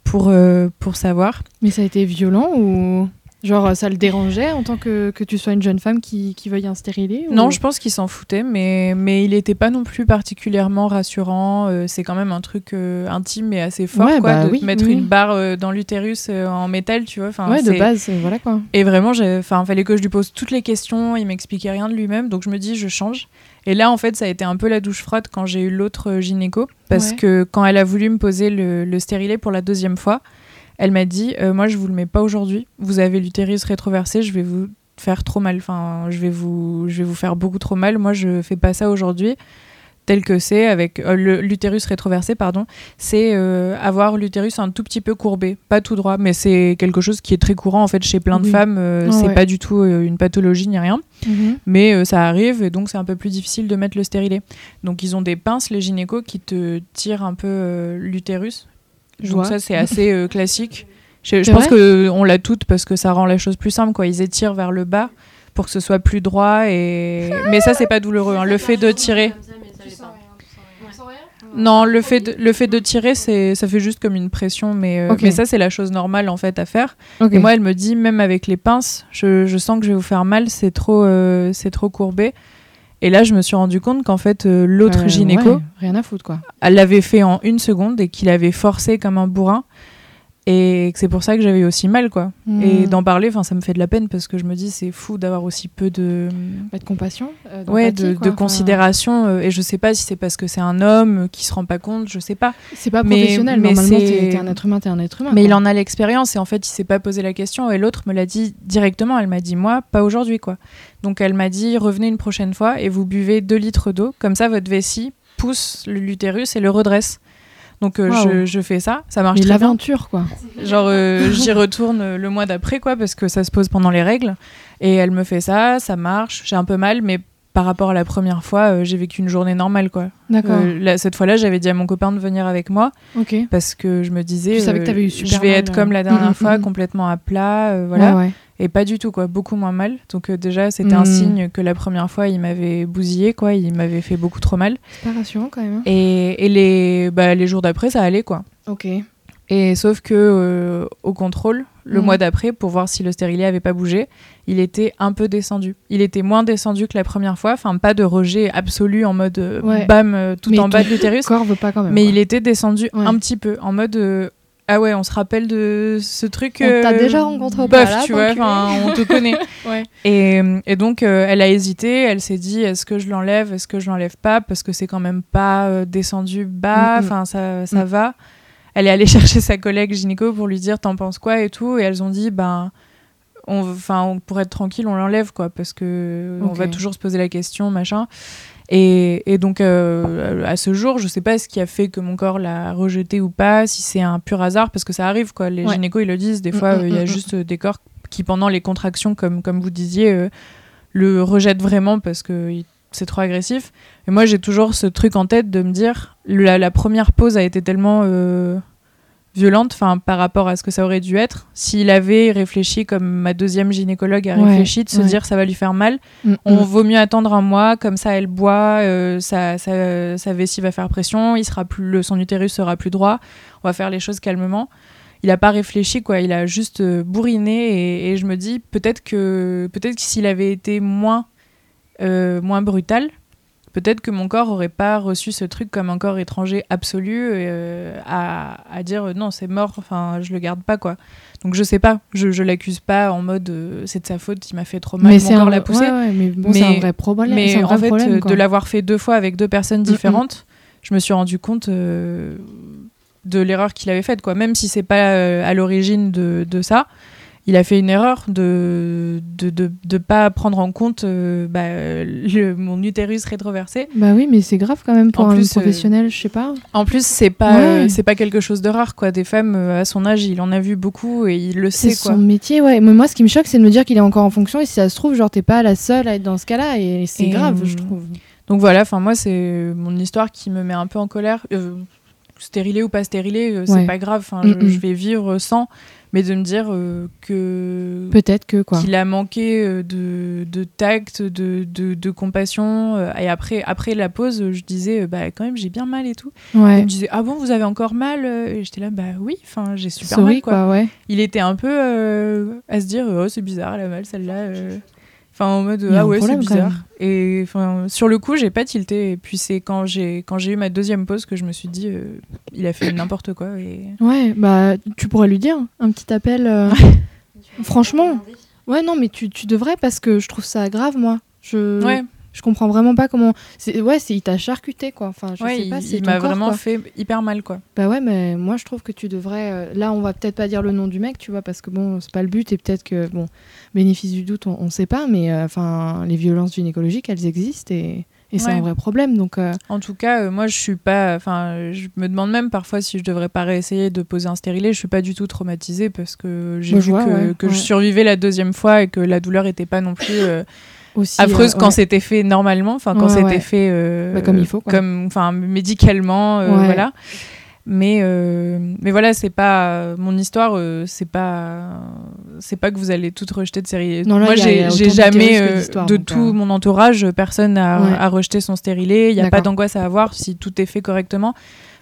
[0.04, 1.42] pour, euh, pour savoir.
[1.62, 3.08] Mais ça a été violent ou?
[3.42, 6.48] Genre ça le dérangeait en tant que, que tu sois une jeune femme qui, qui
[6.48, 9.70] veuille un stérilet ou- Non, je pense qu'il s'en foutait, mais, mais il était pas
[9.70, 11.68] non plus particulièrement rassurant.
[11.68, 14.50] Euh, c'est quand même un truc euh, intime et assez fort, Ouais, quoi, bah de
[14.50, 14.92] oui, mettre oui.
[14.92, 17.29] une barre euh, dans l'utérus euh, en métal, tu vois.
[17.31, 18.61] Enfin, Ouais, de base, euh, voilà quoi.
[18.72, 21.16] Et vraiment, enfin, fallait que je lui pose toutes les questions.
[21.16, 23.29] Il m'expliquait rien de lui-même, donc je me dis, je change.
[23.66, 25.70] Et là, en fait, ça a été un peu la douche froide quand j'ai eu
[25.70, 27.16] l'autre euh, gynéco, parce Ouais.
[27.16, 30.20] que quand elle a voulu me poser le, le stérilet pour la deuxième fois,
[30.82, 32.66] elle m'a dit, euh, moi, je vous le mets pas aujourd'hui.
[32.78, 34.66] Vous avez l'utérus rétroversé, je vais vous
[34.96, 35.56] faire trop mal.
[35.58, 37.98] Enfin, je vais vous, je vais vous faire beaucoup trop mal.
[37.98, 39.36] Moi, je fais pas ça aujourd'hui.
[40.06, 42.64] tel que c'est avec euh, l'utérus rétroversé pardon
[42.98, 47.00] c'est euh, avoir l'utérus un tout petit peu courbé pas tout droit mais c'est quelque
[47.00, 48.50] chose qui est très courant en fait chez plein de Oui.
[48.50, 49.34] femmes euh, Ah c'est ouais.
[49.34, 51.58] pas du tout une pathologie ni rien Mhm.
[51.66, 54.40] mais ça arrive et donc c'est un peu plus difficile de mettre le stérilet
[54.82, 58.66] donc ils ont des pinces les gynécos qui te tirent un peu l'utérus
[59.22, 59.44] Je donc vois.
[59.44, 60.87] ça c'est assez euh, classique
[61.22, 61.68] je, pense vrai?
[61.68, 64.54] que on l'a toutes parce que ça rend la chose plus simple quoi ils étirent
[64.54, 65.11] vers le bas
[65.52, 68.44] pour que ce soit plus droit et mais ça c'est pas douloureux hein.
[68.44, 69.35] le fait de tirer
[71.56, 74.72] non, le fait de, le fait de tirer, c'est, ça fait juste comme une pression,
[74.74, 76.96] mais, euh, mais ça, c'est la chose normale en fait à faire.
[77.33, 79.96] Et moi, elle me dit, même avec les pinces, je, je sens que je vais
[79.96, 82.35] vous faire mal, c'est trop, euh, c'est trop courbé.
[83.02, 86.02] Et là, je me suis rendu compte qu'en fait, euh, l'autre gynéco, ouais, rien à
[86.02, 86.40] foutre, quoi.
[86.60, 89.64] elle l'avait fait en une seconde et qu'il avait forcé comme un bourrin.
[90.50, 92.32] Et que c'est pour ça que j'avais aussi mal, quoi.
[92.48, 92.86] Et Hmm.
[92.86, 94.90] d'en parler, enfin, ça me fait de la peine parce que je me dis, c'est
[94.90, 96.28] fou d'avoir aussi peu de,
[96.70, 98.24] Pas de compassion euh, ouais, de, quoi.
[98.24, 99.26] de Enfin, considération.
[99.26, 101.64] euh, et je sais pas si c'est parce que c'est un homme qui se rend
[101.64, 102.54] pas compte, je sais pas.
[102.74, 103.60] C'est pas Mais- professionnel.
[103.60, 105.30] mais Normalement, t'es un être humain, t'es un être humain.
[105.34, 105.48] Mais quoi.
[105.48, 107.70] il en a l'expérience et en fait, il s'est pas posé la question.
[107.70, 109.18] Et l'autre me l'a dit directement.
[109.18, 110.56] Elle m'a dit, moi, pas aujourd'hui, quoi.
[111.02, 114.14] Donc, elle m'a dit, revenez une prochaine fois et vous buvez 2 litres d'eau.
[114.18, 117.20] Comme ça, votre vessie pousse l'utérus et le redresse.
[117.80, 119.04] Donc, euh, je, je fais ça.
[119.08, 120.24] Ça marche Mais l'aventure, quoi.
[120.62, 123.90] Genre, euh, j'y retourne euh, le mois d'après, quoi, parce que ça se pose pendant
[123.90, 124.36] les règles.
[124.80, 126.42] Et elle me fait ça, ça marche.
[126.44, 127.20] J'ai un peu mal, mais
[127.54, 130.08] par rapport à la première fois, euh, j'ai vécu une journée normale, quoi.
[130.28, 130.58] D'accord.
[130.62, 133.34] Euh, cette fois-là, j'avais dit à mon copain de venir avec moi ok.
[133.50, 135.72] parce que je me disais, Tu savais que t'avais eu je super vais mal, être
[135.72, 138.14] comme la dernière fois, complètement à plat, voilà.
[138.14, 138.30] Ouais, ouais.
[138.62, 139.96] Et pas du tout, quoi, beaucoup moins mal.
[140.12, 141.06] Donc euh, déjà, c'était un Mm.
[141.06, 144.76] signe que la première fois, il m'avait bousillé, quoi, il m'avait fait beaucoup trop mal.
[145.00, 145.76] C'est pas rassurant, quand même.
[145.78, 145.82] hein.
[145.86, 148.44] Et, et les, bah, les jours d'après, ça allait, quoi.
[148.68, 148.86] Ok.
[149.52, 152.04] Et sauf que euh, au contrôle, le Mhm.
[152.04, 154.06] mois d'après, pour voir si le stérilet avait pas bougé,
[154.46, 155.74] il était un peu descendu.
[155.88, 159.38] Il était moins descendu que la première fois, enfin pas de rejet absolu en mode
[159.38, 159.86] euh, Ouais.
[159.86, 161.92] bam tout Mais en bas de l'utérus, corps veut pas quand même.
[161.94, 162.10] mais quoi.
[162.10, 163.04] il était descendu Ouais.
[163.06, 163.96] un petit peu en mode
[164.72, 166.56] ah ouais, on se rappelle de ce truc.
[166.62, 169.37] On t'a euh, déjà rencontré au bof, tu vois, enfin, on te connaît.
[169.66, 169.83] Ouais.
[170.04, 173.66] Et, et donc euh, elle a hésité, elle s'est dit est-ce que je l'enlève, est-ce
[173.68, 177.04] que je l'enlève pas parce que c'est quand même pas euh, descendu bas, Mm, mm.
[177.06, 177.88] enfin ça ça Mm.
[177.88, 178.14] va.
[178.74, 181.78] Elle est allée chercher sa collègue gynéco pour lui dire t'en penses quoi et tout
[181.78, 182.70] et elles ont dit ben
[183.46, 187.18] on on pour être tranquille on l'enlève quoi parce que on va toujours se poser
[187.18, 188.06] la question machin.
[188.72, 191.98] Et, et donc euh, à ce jour, je sais pas ce qui a fait que
[192.00, 195.33] mon corps l'a rejeté ou pas, si c'est un pur hasard parce que ça arrive
[195.33, 195.50] quoi.
[195.50, 195.72] Les Ouais.
[195.74, 197.59] gynécos ils le disent des Mm, fois mm, il y a mm, juste euh, des
[197.59, 197.78] corps
[198.11, 200.28] qui pendant les contractions comme comme vous disiez euh,
[200.92, 202.52] le rejettent vraiment parce que
[202.92, 203.72] c'est trop agressif.
[204.09, 207.37] Et moi, j'ai toujours ce truc en tête de me dire, la, la première pause
[207.37, 208.02] a été tellement
[209.34, 211.46] violente, enfin par rapport à ce que ça aurait dû être.
[211.54, 215.06] S'il avait réfléchi comme ma deuxième gynécologue a Ouais, réfléchi, de se ouais.
[215.06, 216.64] dire ça va lui faire mal, Mm, on mm.
[216.64, 220.72] vaut mieux attendre un mois, comme ça elle boit, euh, sa, sa, sa vessie va
[220.72, 223.20] faire pression, il sera plus, le, son utérus sera plus droit,
[223.62, 224.68] on va faire les choses calmement.
[225.22, 227.68] Il a pas réfléchi, quoi, il a juste euh, bourriné
[228.08, 231.26] et, et je me dis peut-être que, peut-être que s'il avait été moins,
[232.00, 233.10] euh, moins brutal,
[233.72, 237.98] peut-être que mon corps aurait pas reçu ce truc comme un corps étranger absolu euh,
[238.06, 240.96] à, à dire euh, non c'est mort enfin je le garde pas quoi
[241.44, 244.50] donc je sais pas je, je l'accuse pas en mode euh, c'est de sa faute
[244.50, 245.50] il m'a fait trop mal mais mon c'est corps un...
[245.50, 247.35] l'a poussé ouais, ouais, mais bon, Mais- c'est un vrai problème.
[247.35, 250.46] mais en fait, problème, de l'avoir fait deux fois avec deux personnes Mm, différentes,
[250.83, 252.37] je me suis rendu compte euh,
[253.24, 254.22] de l'erreur qu'il avait faite.
[254.22, 254.35] Quoi.
[254.35, 256.87] Même si c'est pas à l'origine de, de ça,
[257.50, 262.04] il a fait une erreur de de, de, de pas prendre en compte euh, bah,
[262.04, 263.88] le- mon utérus rétroversé.
[263.94, 266.28] Bah oui, mais c'est grave quand même pour En un plus, euh, professionnel, je sais
[266.28, 266.54] pas.
[266.72, 267.62] En plus, c'est pas Ouais.
[267.84, 268.94] euh, c'est pas quelque chose de rare.
[268.94, 269.10] quoi.
[269.10, 271.90] Des femmes euh, à son âge, il en a vu beaucoup et il le C'est
[271.90, 272.02] sait.
[272.08, 272.12] quoi.
[272.12, 272.80] son métier, ouais.
[272.80, 274.60] Mais moi, ce qui me choque, c'est de me dire qu'il est encore en fonction.
[274.60, 276.78] Et si ça se trouve, genre, t'es pas la seule à être dans ce cas-là.
[276.78, 278.04] Et c'est grave, euh, je trouve.
[278.46, 281.46] Donc voilà, enfin moi c'est mon histoire qui me met un peu en colère.
[281.52, 281.70] Euh,
[282.38, 283.86] stérilé ou pas stérilé, euh, c'est Ouais.
[283.86, 284.20] pas grave.
[284.26, 284.68] Enfin, Mm, je, mm.
[284.70, 285.68] je vais vivre sans,
[286.12, 288.80] mais de me dire euh, que Peut-être que, quoi.
[288.80, 292.96] qu'il a manqué euh, de, de tact, de, de, de compassion.
[292.96, 296.14] euh, et après, après la pause, je disais, bah quand même j'ai bien mal et
[296.14, 296.32] tout.
[296.54, 296.82] Il Ouais.
[296.82, 299.90] me disait, ah bon, vous avez encore mal Et j'étais là, bah oui, enfin j'ai
[299.90, 300.52] super Sorry, mal quoi.
[300.64, 300.88] quoi, ouais.
[301.08, 304.34] Il était un peu euh, à se dire, oh c'est bizarre, elle a mal celle-là.
[304.34, 304.78] euh.
[305.40, 306.72] Enfin en mode, ah ouais, c'est bizarre.
[306.98, 309.12] Et enfin sur le coup, j'ai pas tilté.
[309.12, 311.68] Et puis c'est quand j'ai quand j'ai eu ma deuxième pause que je me suis
[311.68, 312.18] dit, euh,
[312.53, 313.59] il a fait n'importe quoi.
[313.59, 313.87] Et...
[314.00, 316.46] Ouais, bah, tu pourrais lui dire un petit appel.
[316.46, 316.68] euh,
[317.62, 318.18] Franchement.
[318.66, 321.18] Ouais, non, mais tu, tu devrais parce que je trouve ça grave, moi.
[321.40, 323.32] Je, Ouais, je comprends vraiment pas comment.
[323.82, 325.08] Ouais, c'est il t'a charcuté, quoi.
[325.08, 326.56] Enfin, je ouais, sais pas, c'est il m'a vraiment quoi.
[326.56, 327.60] fait hyper mal quoi.
[327.76, 329.50] Bah ouais, mais moi je trouve que tu devrais.
[329.52, 331.70] euh, Là, on va peut-être pas dire le nom du mec, tu vois, parce que
[331.70, 333.26] bon, c'est pas le but et peut-être que bon,
[333.74, 337.74] bénéfice du doute, on, on sait pas, mais euh, enfin, les violences gynécologiques, elles existent
[337.74, 339.16] et Et c'est un vrai problème.
[339.16, 341.16] Donc, euh, En tout cas, euh, moi, je suis pas.
[341.16, 344.72] Enfin, je me demande même parfois si je devrais pas réessayer de poser un stérilet.
[344.72, 347.52] Je suis pas du tout traumatisée parce que j'ai vu vois, que, ouais, que ouais.
[347.52, 350.44] je survivais la deuxième fois et que la douleur était pas non plus euh,
[350.94, 351.20] aussi.
[351.20, 352.74] affreuse euh, quand c'était fait normalement.
[352.74, 353.40] Enfin, quand Ouais, c'était ouais.
[353.40, 354.72] fait euh, Bah, comme il faut, quoi.
[354.72, 356.92] comme, enfin, médicalement, euh, voilà.
[357.66, 358.03] Mais,
[358.81, 360.59] mais voilà, c'est pas mon histoire.
[360.87, 361.81] c'est pas,
[362.40, 364.03] c'est pas que vous allez toutes rejeter de série.
[364.03, 368.57] Non, là, Moi, j'ai jamais de donc, tout mon entourage, personne a, a rejeté son
[368.57, 369.12] stérilet.
[369.12, 371.35] Il n'y a pas d'angoisse à avoir si tout est fait correctement.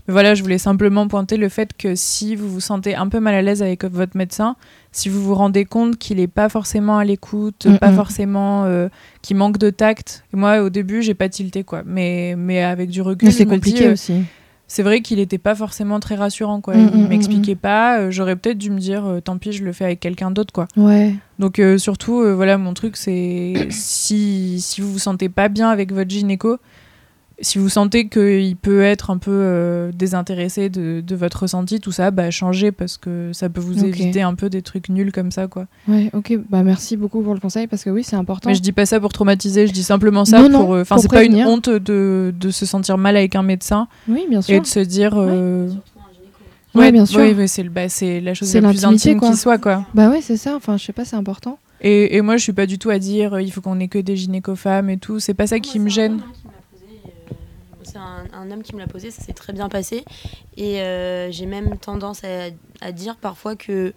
[0.07, 3.21] Mais voilà, je voulais simplement pointer le fait que si vous vous sentez un peu
[3.21, 4.57] mal à l'aise avec votre médecin,
[4.98, 7.94] si vous vous rendez compte qu'il n'est pas forcément à l'écoute, Mm, pas mm.
[7.94, 8.88] forcément, euh,
[9.22, 10.24] qu'il manque de tact.
[10.34, 11.82] Et moi, au début, j'ai pas tilté quoi.
[11.87, 14.24] Mais, mais avec du recul, c'est dis, compliqué euh, aussi.
[14.66, 16.74] c'est vrai qu'il n'était pas forcément très rassurant quoi.
[16.74, 18.00] Mm, il mm, m'expliquait pas.
[18.00, 20.66] euh, J'aurais peut-être dû me dire, tant pis, je le fais avec quelqu'un d'autre quoi.
[20.76, 21.14] Ouais.
[21.38, 26.11] Donc surtout, voilà, mon truc, c'est si, si vous vous sentez pas bien avec votre
[26.11, 26.58] gynéco,
[27.40, 31.92] si vous sentez qu'il peut être un peu euh, désintéressé de, de votre ressenti, tout
[31.92, 35.31] ça, bah changez parce que ça peut vous éviter un peu des trucs nuls comme
[35.31, 35.66] ça, quoi.
[35.87, 36.37] Ouais, ok.
[36.51, 38.48] Bah, merci beaucoup pour le conseil parce que oui, c'est important.
[38.51, 40.74] Mais je dis pas ça pour traumatiser, je dis simplement ça Non, non, pour.
[40.74, 44.27] euh, Enfin, c'est pas une honte de, de se sentir mal avec un médecin Oui,
[44.29, 44.61] bien et sûr.
[44.62, 45.12] de se dire.
[45.16, 45.68] euh,
[46.74, 47.18] Ouais, bien sûr.
[47.20, 49.85] ouais, ouais, c'est le- bah, c'est la chose la plus intime qui soit, quoi.
[49.94, 50.55] Bah ouais, c'est ça.
[50.55, 51.59] Enfin, je sais pas, c'est important.
[51.81, 53.88] Et, et moi, je suis pas du tout à dire euh, il faut qu'on ait
[53.88, 55.18] que des gynéco-femmes et tout.
[55.20, 56.18] C'est pas ça qui me gêne.
[57.88, 60.05] C'est un, homme qui me l'a posé, ça s'est très bien passé.
[60.57, 63.94] Et euh, j'ai même tendance à, dire parfois que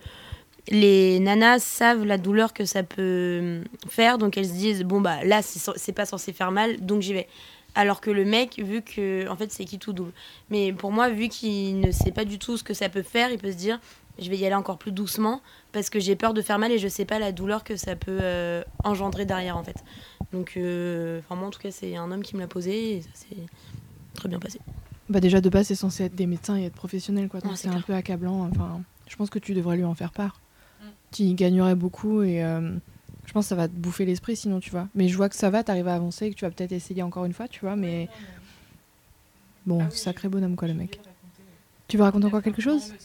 [0.69, 5.23] les nanas savent la douleur que ça peut faire, donc elles se disent bon bah
[5.23, 7.27] là c'est c'est pas censé faire mal, donc j'y vais.
[7.73, 10.11] Alors que le mec, vu que en fait c'est qui tout double.
[10.49, 13.31] Mais pour moi, vu qu'il ne sait pas du tout ce que ça peut faire,
[13.31, 13.79] il peut se dire
[14.19, 16.77] je vais y aller encore plus doucement parce que j'ai peur de faire mal et
[16.77, 19.83] je sais pas la douleur que ça peut euh, engendrer derrière en fait.
[20.31, 23.01] Donc, euh, enfin moi en tout cas c'est un homme qui me l'a posé et
[23.01, 23.37] ça s'est
[24.13, 24.59] très bien passé.
[25.09, 27.41] Bah déjà de base, c'est censé être des médecins et être professionnels, quoi.
[27.41, 28.41] Donc Ouais, c'est c'est un peu accablant.
[28.49, 30.41] Enfin, je pense que tu devrais lui en faire part.
[31.11, 32.77] Tu y gagnerais beaucoup et euh,
[33.25, 34.87] je pense que ça va te bouffer l'esprit sinon, tu vois.
[34.95, 37.03] Mais je vois que ça va, t'arrives à avancer et que tu vas peut-être essayer
[37.03, 37.75] encore une fois, tu vois.
[37.75, 38.09] Mais
[39.65, 40.99] bon, sacré bonhomme quoi, le mec.
[41.87, 42.95] Tu veux raconter encore quelque chose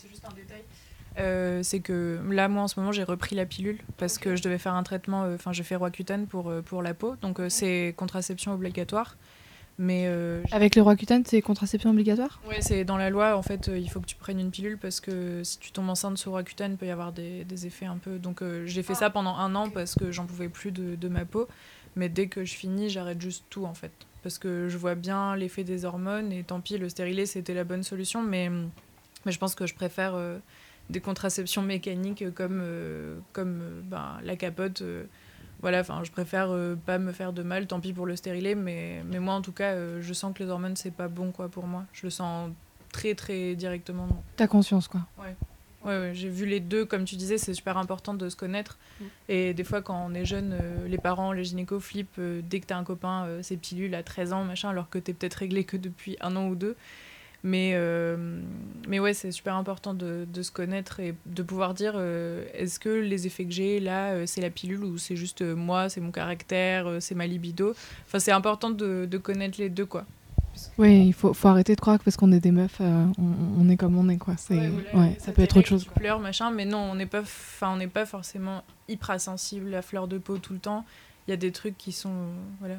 [1.18, 4.42] Euh, c'est que là, moi, en ce moment, j'ai repris la pilule parce que je
[4.42, 5.24] devais faire un traitement.
[5.24, 7.16] euh, Enfin, je fais Roaccutane pour, euh, pour la peau.
[7.22, 9.16] Donc, euh, c'est contraception obligatoire.
[9.78, 12.40] Mais euh, Avec le roi cutane, c'est contraception obligatoire?
[12.48, 13.36] Ouais, c'est dans la loi.
[13.36, 15.90] En fait, euh, il faut que tu prennes une pilule parce que si tu tombes
[15.90, 18.18] enceinte sous Roaccutane, il peut y avoir des, des effets un peu.
[18.18, 21.08] Donc, euh, j'ai fait ça pendant un an parce que j'en pouvais plus de, de
[21.08, 21.46] ma peau.
[21.94, 23.92] Mais dès que je finis, j'arrête juste tout en fait.
[24.22, 27.64] Parce que je vois bien l'effet des hormones et tant pis, le stérilet c'était la
[27.64, 28.22] bonne solution.
[28.22, 28.50] Mais,
[29.24, 30.14] mais je pense que je préfère
[30.90, 32.62] des contraceptions mécaniques comme,
[33.32, 34.82] comme ben, la capote.
[35.66, 38.54] Voilà, enfin, je préfère euh, pas me faire de mal, tant pis pour le stérilet.
[38.54, 41.32] Mais, mais moi en tout cas, euh, je sens que les hormones c'est pas bon
[41.32, 41.82] quoi pour moi.
[41.92, 42.52] Je le sens
[42.92, 44.06] très très directement.
[44.36, 45.00] T'as conscience quoi.
[45.18, 48.78] Ouais, ouais, j'ai vu les deux, comme tu disais, c'est super important de se connaître.
[49.28, 52.60] Et des fois, quand on est jeune, euh, les parents, les gynécos flippent euh, dès
[52.60, 55.34] que t'as un copain, euh, c'est pilule à 13 ans, machin, alors que t'es peut-être
[55.34, 56.76] réglé que depuis un an ou deux.
[57.44, 58.40] Mais, euh,
[58.88, 62.80] mais ouais, c'est super important de, de se connaître et de pouvoir dire euh, est-ce
[62.80, 66.00] que les effets que j'ai là, euh, c'est la pilule ou c'est juste moi, c'est
[66.00, 67.74] mon caractère, c'est ma libido?
[68.06, 70.06] Enfin, c'est important de, de connaître les deux, quoi.
[70.78, 73.60] Oui, il faut, faut arrêter de croire que parce qu'on est des meufs, euh, on,
[73.60, 74.34] on est comme on est quoi.
[74.38, 75.84] C'est, Ouais, ça peut être autre chose.
[75.84, 77.22] pleurent, machin, mais non, on n'est pas,
[77.62, 80.84] on n'est pas forcément hyper sensible à fleur de peau tout le temps.
[81.28, 82.14] Il y a des trucs qui sont,
[82.60, 82.76] voilà.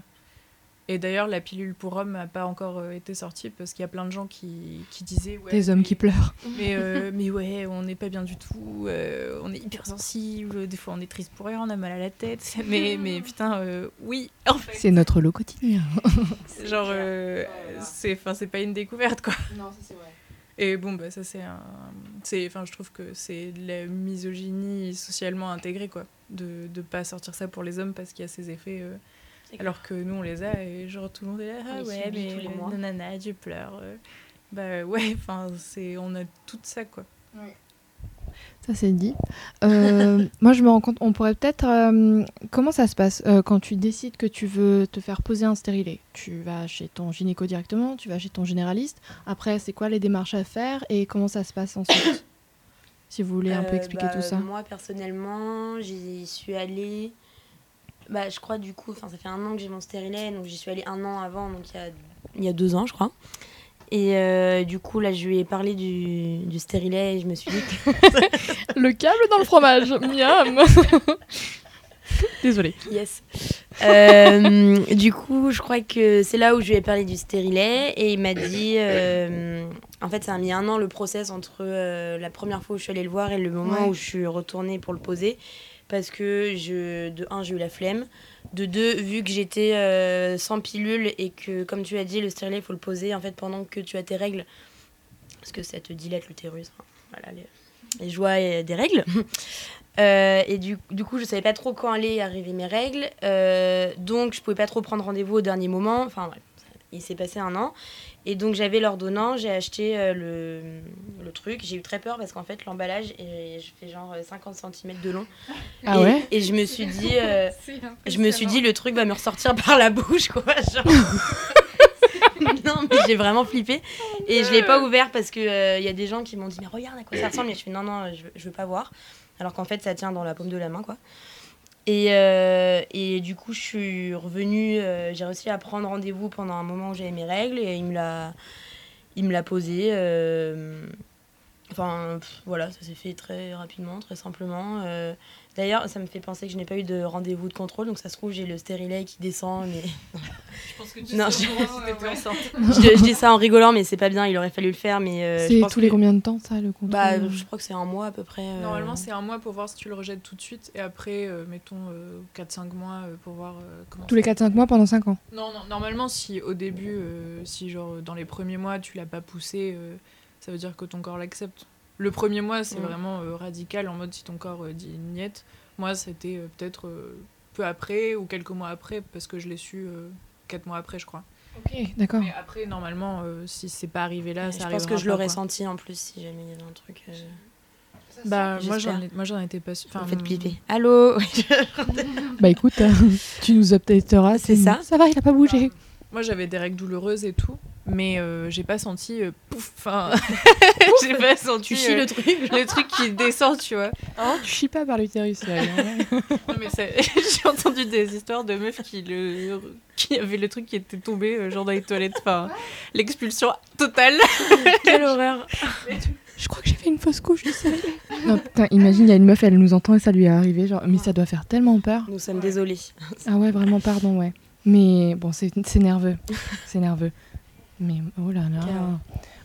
[0.89, 3.85] Et d'ailleurs, la pilule pour hommes n'a pas encore euh, été sortie parce qu'il y
[3.85, 5.37] a plein de gens qui, qui disaient.
[5.37, 6.33] Ouais, Des hommes mais- qui pleurent.
[6.57, 10.65] Mais, euh, mais ouais, on n'est pas bien du tout, euh, on est hyper sensible,
[10.67, 12.55] des fois on est triste pour rien, on a mal à la tête.
[12.67, 14.75] Mais, mais putain, euh, oui, en fait.
[14.77, 15.81] C'est notre lot quotidien.
[16.65, 17.43] Genre, euh,
[17.81, 19.33] c'est, enfin, c'est pas une découverte quoi.
[19.57, 20.03] Non, ça c'est vrai.
[20.59, 21.59] Et bon, bah, ça, c'est un.
[22.23, 26.05] c'est- Enfin, je trouve que c'est de la misogynie socialement intégrée, quoi.
[26.31, 28.79] De ne pas sortir ça pour les hommes parce qu'il y a ces effets.
[28.81, 28.95] euh,
[29.59, 31.59] alors que nous, on les a et genre tout le monde est là.
[31.67, 32.69] Ah ouais, mais tous les mois.
[32.71, 33.79] nanana, tu pleures.
[33.81, 33.95] euh.
[34.51, 35.97] Bah ouais, enfin, c'est...
[35.97, 37.03] on a tout ça, quoi.
[38.65, 39.13] Ça c'est dit.
[39.63, 41.63] Euh, moi je me rends compte, on pourrait peut-être.
[41.65, 45.45] euh, comment ça se passe euh, quand tu décides que tu veux te faire poser
[45.45, 45.99] un stérilet?
[46.13, 49.01] Tu vas chez ton gynéco directement, tu vas chez ton généraliste.
[49.25, 52.25] Après, c'est quoi les démarches à faire et comment ça se passe ensuite?
[53.09, 54.37] Si vous voulez un peu Euh, expliquer bah, tout ça.
[54.37, 57.13] Moi, personnellement, j'y suis allée.
[58.09, 60.57] Bah, je crois, du coup, ça fait un an que j'ai mon stérilet, donc j'y
[60.57, 63.11] suis allée un an avant, donc il y a, y a deux ans, je crois.
[63.91, 67.35] Et euh, du coup, là, je lui ai parlé du, du stérilet et je me
[67.35, 67.91] suis dit que.
[68.79, 70.59] Le câble dans le fromage, miam
[72.41, 72.73] Désolée.
[72.91, 73.21] Yes.
[73.83, 77.91] Euh, du coup, je crois que c'est là où je lui ai parlé du stérilet
[77.97, 78.75] et il m'a dit.
[78.77, 79.67] euh,
[80.01, 82.79] en fait, ça a mis un an le process entre euh, la première fois où
[82.79, 83.89] je suis allée le voir et le moment Ouais.
[83.89, 85.37] où je suis retournée pour le poser.
[85.87, 88.05] Parce que, je, de un, j'ai eu la flemme.
[88.53, 92.29] De deux, vu que j'étais euh, sans pilule et que, comme tu as dit, le
[92.29, 94.45] stérilet, il faut le poser en fait pendant que tu as tes règles.
[95.39, 96.71] Parce que ça te dilate l'utérus.
[96.79, 96.83] hein.
[97.11, 99.03] Voilà, les, les joies des règles.
[99.99, 103.09] Euh, et du, du coup, je savais pas trop quand allaient arriver mes règles.
[103.23, 106.03] Euh, donc, je pouvais pas trop prendre rendez-vous au dernier moment.
[106.03, 106.39] Enfin, bref,
[106.91, 107.73] il s'est passé un an.
[108.29, 111.61] Et donc, j'avais l'ordonnance, j'ai acheté euh, le, le truc.
[111.63, 114.99] J'ai eu très peur parce qu'en fait, l'emballage, est- je fais genre euh, 50 cm
[115.01, 115.25] de long.
[115.85, 117.49] Ah et, ouais Et je me suis dit, euh,
[118.05, 120.43] je me suis dit, le truc va me ressortir par la bouche, quoi.
[120.73, 120.83] Genre.
[122.65, 123.81] non, mais j'ai vraiment flippé.
[124.27, 126.57] Et je l'ai pas ouvert parce qu'il il y a des gens qui m'ont dit,
[126.59, 127.49] mais regarde à quoi ça ressemble.
[127.51, 128.91] Et je fais, non, non, je veux, je veux pas voir.
[129.39, 130.97] Alors qu'en fait, ça tient dans la paume de la main, quoi.
[131.87, 136.55] Et, euh, et du coup, je suis revenue, euh, j'ai réussi à prendre rendez-vous pendant
[136.55, 138.33] un moment où j'avais mes règles et il me l'a,
[139.15, 139.89] il me l'a posé.
[139.93, 140.87] euh,
[141.71, 144.81] Enfin, pff, voilà, ça s'est fait très rapidement, très simplement.
[144.85, 145.13] Euh,
[145.57, 147.97] D'ailleurs, ça me fait penser que je n'ai pas eu de rendez-vous de contrôle, donc
[147.97, 149.81] ça se trouve, j'ai le stérilet qui descend, mais
[150.13, 151.49] Je pense que tu Non, sais je-
[152.81, 154.99] je, je dis ça en rigolant, mais c'est pas bien, il aurait fallu le faire,
[154.99, 157.63] mais euh, C'est tous les combien de temps ça le contrôle Bah, je crois que
[157.63, 158.43] c'est un mois à peu près.
[158.45, 160.71] euh, Normalement, c'est un mois pour voir si tu le rejettes tout de suite.
[160.75, 164.33] Et après, euh, mettons euh, 4-5 mois euh, pour voir euh, comment Tous les ça-
[164.33, 165.17] 4-5 mois pendant 5 ans.
[165.33, 169.07] Non, non, normalement, si au début, euh, si genre dans les premiers mois, tu l'as
[169.07, 169.95] pas poussé, euh,
[170.39, 171.65] ça veut dire que ton corps l'accepte.
[171.97, 172.83] Le premier mois, c'est Mm.
[172.83, 175.43] vraiment euh, radical, en mode si ton corps euh, dit niette.
[175.77, 177.15] Moi, c'était euh, peut-être euh,
[177.53, 179.87] peu après ou quelques mois après, parce que je l'ai su
[180.47, 181.23] 4 mois après, je crois.
[181.57, 182.19] Ok, d'accord.
[182.21, 185.07] Mais après, normalement, euh, si c'est pas arrivé là, Ouais, ça je pense que je
[185.07, 187.03] l'aurais senti en plus si jamais il y avait un truc.
[187.09, 187.13] euh,
[188.25, 189.89] Bah, moi, j'en ai- moi, j'en étais pas sûre.
[189.93, 190.55] Vous Enfin, faites flipper.
[190.67, 191.17] Allô?
[192.39, 192.73] Bah écoute,
[193.41, 194.37] tu nous updateras.
[194.37, 194.79] C'est ça.
[194.83, 195.71] Ça va, il a pas bougé.
[196.11, 199.73] Moi, j'avais des règles douloureuses et tout, mais euh, j'ai pas senti euh, pouf.
[199.77, 200.11] Enfin,
[201.03, 203.91] j'ai pas senti Tu chies euh, le truc le truc qui descend, tu vois.
[204.43, 205.45] Tu chies pas par l'utérus.
[205.45, 205.61] là.
[206.11, 209.59] Non, mais j'ai entendu des histoires de meufs qui le
[209.97, 212.15] qui avaient le truc qui était tombé genre dans les toilettes.
[212.19, 212.49] Enfin,
[212.93, 214.15] l'expulsion totale.
[214.85, 215.45] Quelle horreur
[216.37, 217.73] Je crois que j'ai fait une fausse couche, je sais.
[218.25, 220.29] Non, putain, imagine, il y a une meuf, elle nous entend et ça lui est
[220.29, 220.67] arrivé.
[220.67, 222.05] Genre, mais ça doit faire tellement peur.
[222.07, 222.79] Nous sommes désolés.
[223.25, 224.31] Ah ouais, vraiment, pardon, ouais.
[224.67, 226.17] Mais bon, c'est nerveux.
[226.67, 227.11] C'est nerveux.
[227.79, 228.59] Mais oh là là.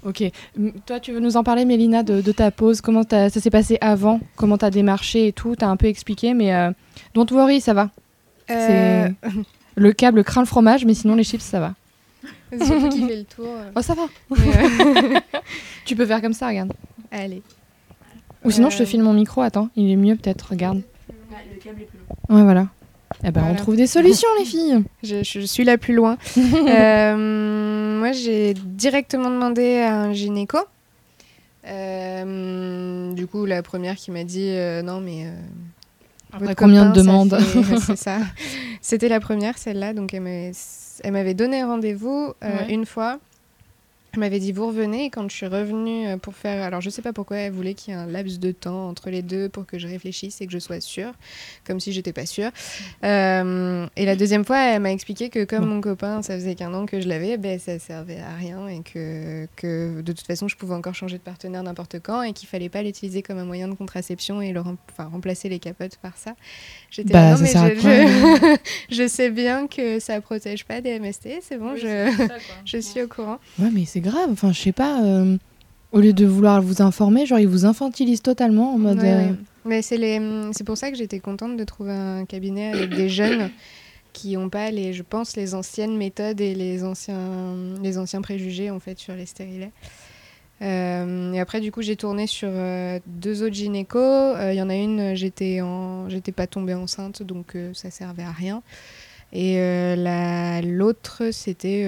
[0.05, 0.23] Ok.
[0.23, 2.81] M- Toi, tu veux nous en parler, Mélina, de, de ta pause?
[2.81, 4.21] Comment ça s'est passé avant?
[4.37, 5.55] Comment t'as démarché et tout?
[5.55, 6.73] T'as un peu expliqué, mais euh,
[7.15, 7.91] don't worry, ça va.
[8.51, 9.09] Euh,
[9.77, 11.75] Le câble craint le fromage, mais sinon les chips, ça va.
[12.51, 13.47] c'est surtout qui fait le tour.
[13.47, 13.71] euh.
[13.77, 14.03] Oh, ça va.
[14.33, 15.21] Euh,
[15.85, 16.73] Tu peux faire comme ça, regarde.
[17.13, 17.43] Allez.
[18.45, 18.87] Ou sinon, je te Euh.
[18.87, 19.41] file mon micro.
[19.43, 20.49] Attends, il est mieux peut-être.
[20.51, 20.83] Regarde.
[21.09, 22.37] le câble est plus long.
[22.37, 22.67] Ouais, voilà.
[23.25, 24.83] Eh ben, on trouve des solutions, les filles.
[25.03, 26.17] Je, je suis la plus loin.
[26.37, 30.59] Euh, moi, j'ai directement demandé à un gynéco.
[31.67, 35.27] Euh, du coup, la première qui m'a dit euh, non, mais.
[36.33, 38.19] Après combien de copain, demandes fait- C'est ça.
[38.81, 39.93] C'était la première, celle-là.
[39.93, 40.23] Donc, elle
[41.13, 42.73] m'avait donné rendez-vous Ouais.
[42.73, 43.19] une fois.
[44.15, 46.91] Elle m'avait dit vous revenez et quand je suis revenue euh, pour faire alors je
[46.91, 49.49] sais pas pourquoi elle voulait qu'il y ait un laps de temps entre les deux
[49.49, 51.13] pour que je réfléchisse et que je sois sûre
[51.67, 52.51] comme si j'étais pas sûre.
[53.05, 56.75] Euh, et la deuxième fois elle m'a expliqué que comme mon copain ça faisait qu'un
[56.75, 60.47] an que je l'avais ben ça servait à rien et que, que de toute façon
[60.47, 63.47] je pouvais encore changer de partenaire n'importe quand et qu'il fallait pas l'utiliser comme un
[63.47, 66.35] moyen de contraception et le rem- enfin, remplacer les capotes par ça.
[66.91, 68.57] J'étais Bah, non mais je, quoi, je,
[68.95, 72.13] je sais bien que ça protège pas des MST c'est bon je,
[72.67, 73.39] je suis au courant.
[73.59, 74.29] Ouais, mais c'est grave.
[74.31, 75.03] Enfin, je sais pas.
[75.03, 75.37] euh,
[75.93, 78.99] au lieu de vouloir vous informer, genre, ils vous infantilisent totalement en mode.
[78.99, 79.35] Ouais, euh, ouais.
[79.65, 80.21] Mais c'est les,
[80.53, 83.51] c'est pour ça que j'étais contente de trouver un cabinet avec des jeunes
[84.13, 88.71] qui n'ont pas les, je pense, les anciennes méthodes et les anciens, les anciens préjugés
[88.71, 89.73] en fait sur les stérilets.
[90.63, 94.01] Euh, et après, du coup, j'ai tourné sur euh, deux autres gynécos.
[94.01, 98.23] Euh, Il y en a une, j'étais en, j'étais pas tombée enceinte, donc ça servait
[98.23, 98.63] à rien.
[99.33, 99.57] Et
[99.97, 101.85] la, l'autre, c'était,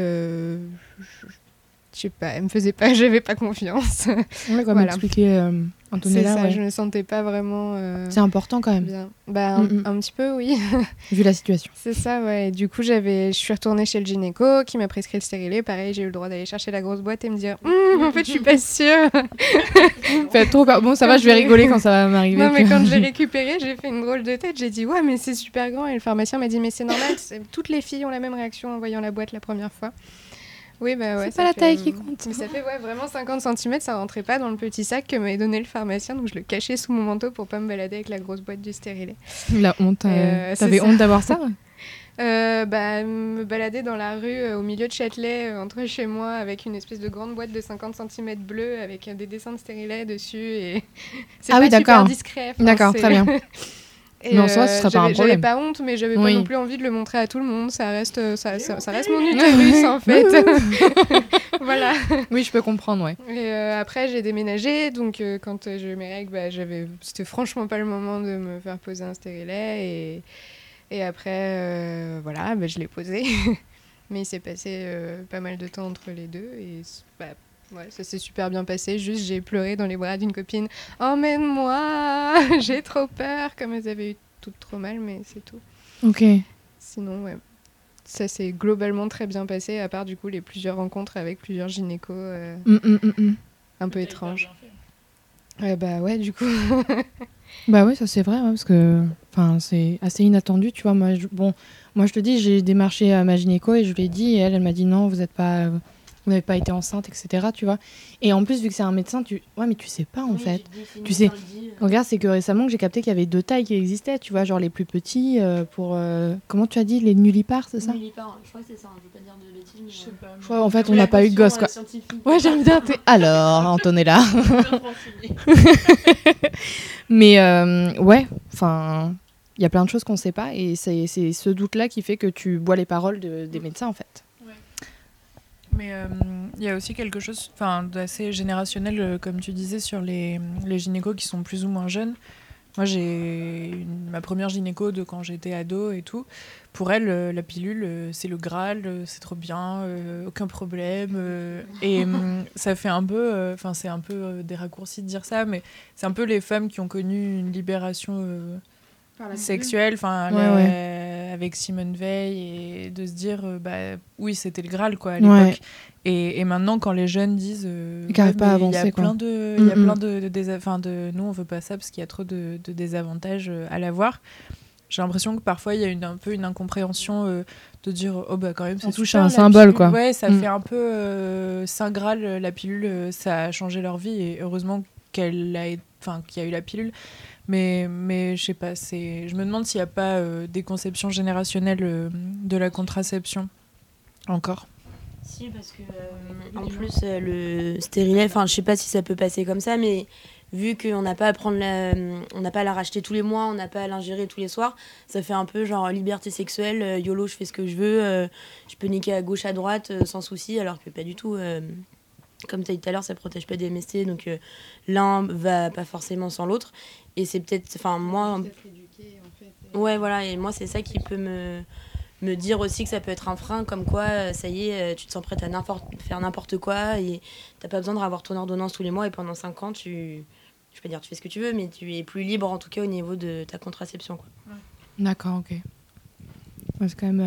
[1.95, 4.07] je sais pas, elle me faisait pas, j'avais pas confiance.
[4.07, 4.95] Ouais, comme Voilà.
[4.95, 6.35] euh, C'est Antonella.
[6.35, 6.51] ça, ouais.
[6.51, 7.75] je me sentais pas vraiment.
[7.77, 9.09] euh, C'est important quand même, Bien.
[9.29, 9.83] Bah, un, Mm, mm.
[9.87, 10.57] un petit peu, oui.
[11.13, 11.71] vu la situation.
[11.75, 12.49] c'est ça, ouais.
[12.49, 15.63] Et Du coup, j'avais, je suis retournée chez le gynéco qui m'a prescrit le stérilet.
[15.63, 18.11] Pareil, j'ai eu le droit d'aller chercher la grosse boîte et me dire Hum, En
[18.11, 19.09] fait, je suis pas sûre.
[20.33, 20.65] Fait trop.
[20.65, 22.43] Bon, ça va, je vais rigoler quand ça va m'arriver.
[22.43, 24.57] non, mais quand j'ai récupéré, j'ai fait une drôle de tête.
[24.59, 25.87] J'ai dit Ouais, mais c'est super grand.
[25.87, 27.15] Et le pharmacien m'a dit Mais c'est normal,
[27.53, 29.93] toutes les filles ont la même réaction en voyant la boîte la première fois.
[30.81, 31.27] Oui, bah ouais.
[31.31, 32.27] C'est pas la taille euh, qui compte.
[32.27, 35.17] Mais ça fait ouais, vraiment 50 cm, ça rentrait pas dans le petit sac que
[35.17, 37.97] m'avait donné le pharmacien, donc je le cachais sous mon manteau pour pas me balader
[37.97, 39.17] avec la grosse boîte du stérilet.
[39.55, 40.05] La honte.
[40.05, 41.39] euh, Euh, T'avais honte d'avoir ça
[42.21, 46.07] Euh, bah, me balader dans la rue euh, au milieu de Châtelet, euh, entre chez
[46.07, 49.51] moi, avec une espèce de grande boîte de 50 cm bleue avec euh, des dessins
[49.51, 50.37] de stérilet dessus.
[50.39, 50.85] Et
[51.41, 52.51] c'est Ah pas oui, super discret.
[52.51, 53.27] enfin, D'accord, très bien.
[54.27, 55.41] Et, Mais en soi, ce serait pas un j'avais- J'avais problème.
[55.43, 56.33] pas honte, mais j'avais Oui.
[56.33, 57.71] pas non plus envie de le montrer à tout le monde.
[57.71, 60.25] Ça reste, euh, ça, ça, ça reste mon utérus en fait.
[61.61, 61.93] voilà.
[62.31, 63.17] Oui, je peux comprendre, ouais.
[63.29, 66.87] Et euh, après, j'ai déménagé, donc euh, quand euh, j'ai eu mes règles, bah, j'avais,
[67.01, 69.87] c'était franchement pas le moment de me faire poser un stérilet.
[69.87, 70.23] Et,
[70.91, 73.25] et après, euh, voilà, bah, je l'ai posé.
[74.11, 76.83] Mais il s'est passé euh, pas mal de temps entre les deux et
[77.19, 77.27] bah,
[77.73, 78.99] ouais, ça s'est super bien passé.
[78.99, 80.69] Juste, j'ai pleuré dans les bras d'une copine.
[80.99, 85.61] Emmène-moi, j'ai trop peur, comme elles avaient eu toutes trop mal, mais c'est tout.
[86.03, 86.25] Ok.
[86.79, 87.37] Sinon, ouais.
[88.05, 91.69] Ça s'est globalement très bien passé, à part du coup les plusieurs rencontres avec plusieurs
[91.69, 93.37] gynécos euh, Mm, mm, mm, mm.
[93.81, 94.51] un peu étranges.
[95.63, 96.45] Ouais, bah ouais, du coup.
[97.69, 100.93] Bah oui, ça c'est vrai, ouais, parce que enfin, c'est assez inattendu, tu vois.
[100.93, 101.55] Moi, je, bon,
[101.95, 104.39] moi je te dis, j'ai démarché à ma gynéco et je lui ai dit, et
[104.39, 105.71] elle, elle m'a dit non, vous êtes pas,
[106.25, 107.49] vous n'avez pas été enceinte, etc.
[107.55, 107.79] Tu vois.
[108.23, 110.37] Et en plus, vu que c'est un médecin, tu, ouais, mais tu sais pas en
[110.39, 110.63] fait.
[111.05, 111.31] Tu sais,
[111.81, 114.33] Regarde, c'est que récemment que j'ai capté qu'il y avait deux tailles qui existaient, tu
[114.33, 117.81] vois, genre les plus petits euh, pour, euh, comment tu as dit, les nullipares, c'est
[117.81, 119.81] ça Je crois que c'est ça, je veux pas dire de bêtises.
[119.85, 119.91] Mais...
[119.91, 120.37] Je sais pas.
[120.41, 121.69] Je crois, en fait, on n'a pas eu de gosse, quoi.
[122.25, 122.81] Ouais, j'aime bien.
[122.81, 124.21] t'es- Alors, Antonella.
[127.09, 129.15] Mais euh, ouais, enfin,
[129.57, 132.03] il y a plein de choses qu'on sait pas et c'est c'est ce doute-là qui
[132.03, 134.24] fait que tu bois les paroles de- des médecins en fait.
[135.77, 136.07] Mais euh,
[136.57, 137.51] il y a aussi quelque chose
[137.93, 141.89] d'assez générationnel, euh, comme tu disais, sur les, les gynécos qui sont plus ou moins
[141.89, 142.15] jeunes.
[142.77, 146.27] Moi, j'ai ma première gynéco de quand j'étais ado et tout.
[146.73, 149.87] Pour elle, euh, la pilule, c'est le Graal, c'est trop bien,
[150.27, 151.65] aucun problème.
[151.83, 155.45] et hum, ça fait un peu, enfin, c'est un peu des raccourcis de dire ça,
[155.45, 155.63] mais
[155.95, 158.61] c'est un peu les femmes qui ont connu une libération
[159.37, 164.69] sexuelle, enfin, Ouais, avec Simone Veil, et de se dire, euh, bah, oui, c'était le
[164.69, 165.45] Graal, quoi, à Ouais.
[165.47, 165.61] l'époque.
[166.05, 168.55] Et, et maintenant, quand les jeunes disent, euh, Ils n'arrivent Ouais, pas à il y
[168.55, 169.03] avancer, a quoi.
[169.05, 171.91] plein de, il y a plein de, de, de, nous, on veut pas ça parce
[171.91, 174.21] qu'il y a trop de, de désavantages euh, à l'avoir.
[174.91, 177.43] J'ai l'impression que parfois il y a une, un peu une incompréhension euh,
[177.85, 179.75] de dire oh bah quand même c'est touche à un symbole, pilule.
[179.75, 179.89] quoi.
[179.91, 180.41] Ouais, ça Mm.
[180.41, 184.85] fait un peu euh, saint graal la pilule, ça a changé leur vie et heureusement
[185.15, 185.65] qu'elle a,
[186.01, 186.93] enfin qu'il y a eu la pilule.
[187.49, 190.63] Mais mais je sais pas, c'est, je me demande s'il n'y a pas euh, des
[190.63, 193.49] conceptions générationnelles euh, de la contraception
[194.29, 194.67] encore.
[195.23, 197.19] Si, parce que euh, en plus, euh,
[197.75, 200.07] le stérilet, enfin, je sais pas si ça peut passer comme ça, mais
[200.53, 201.95] vu qu'on n'a pas à prendre la,
[202.35, 204.41] on n'a pas à la racheter tous les mois, on n'a pas à l'ingérer tous
[204.41, 207.67] les soirs, ça fait un peu genre liberté sexuelle, euh, YOLO, je fais ce que
[207.67, 208.29] je veux, euh,
[208.69, 211.37] je peux niquer à gauche, à droite euh, sans souci, alors que pas du tout.
[212.47, 214.39] Comme tu as dit tout à l'heure, ça protège pas des MST, donc euh,
[214.89, 216.73] l'un va pas forcément sans l'autre.
[217.17, 218.39] Et c'est peut-être, enfin, moi,
[219.75, 221.63] Ouais, voilà, et moi, c'est ça qui peut me,
[222.23, 224.93] me dire aussi que ça peut être un frein, comme quoi, euh, ça y est,
[224.93, 227.21] euh, tu te sens prête à n'importe- faire n'importe quoi, et
[227.61, 230.25] t'as pas besoin de revoir ton ordonnance tous les mois, et pendant 5 ans, tu.
[230.73, 232.59] Je peux dire, tu fais ce que tu veux, mais tu es plus libre, en
[232.59, 234.17] tout cas, au niveau de ta contraception.
[234.17, 234.27] Quoi.
[234.99, 235.51] D'accord, ok.
[236.81, 237.21] Ouais, c'est quand même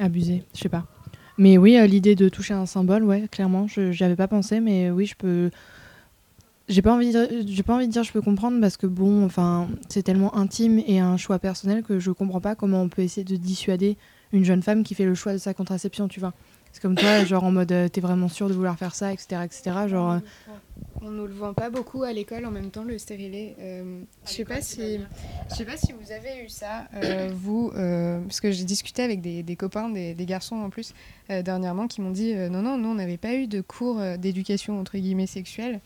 [0.00, 0.86] euh, abusé, je sais pas.
[1.38, 4.90] Mais oui, euh, l'idée de toucher un symbole, ouais, clairement, je avais pas pensé, mais
[4.90, 5.50] oui, je peux.
[6.68, 7.14] J'ai pas envie,
[7.46, 10.80] j'ai pas envie de dire je peux comprendre parce que bon, enfin, c'est tellement intime
[10.84, 13.96] et un choix personnel que je comprends pas comment on peut essayer de dissuader
[14.32, 16.32] une jeune femme qui fait le choix de sa contraception, tu vois.
[16.72, 19.42] C'est comme toi, genre en mode euh, t'es vraiment sûr de vouloir faire ça, etc.,
[19.44, 19.88] etc.
[19.88, 20.18] Genre, euh,
[21.06, 23.54] On nous le vend pas beaucoup à l'école en même temps le stérilet.
[23.60, 24.98] Euh, je sais pas si
[25.50, 29.02] je sais pas si vous avez eu ça euh, vous euh, parce que j'ai discuté
[29.02, 30.94] avec des, des copains des, des garçons en plus
[31.28, 34.96] dernièrement qui m'ont dit non non nous on n'avait pas eu de cours d'éducation entre
[34.98, 35.80] guillemets sexuelle.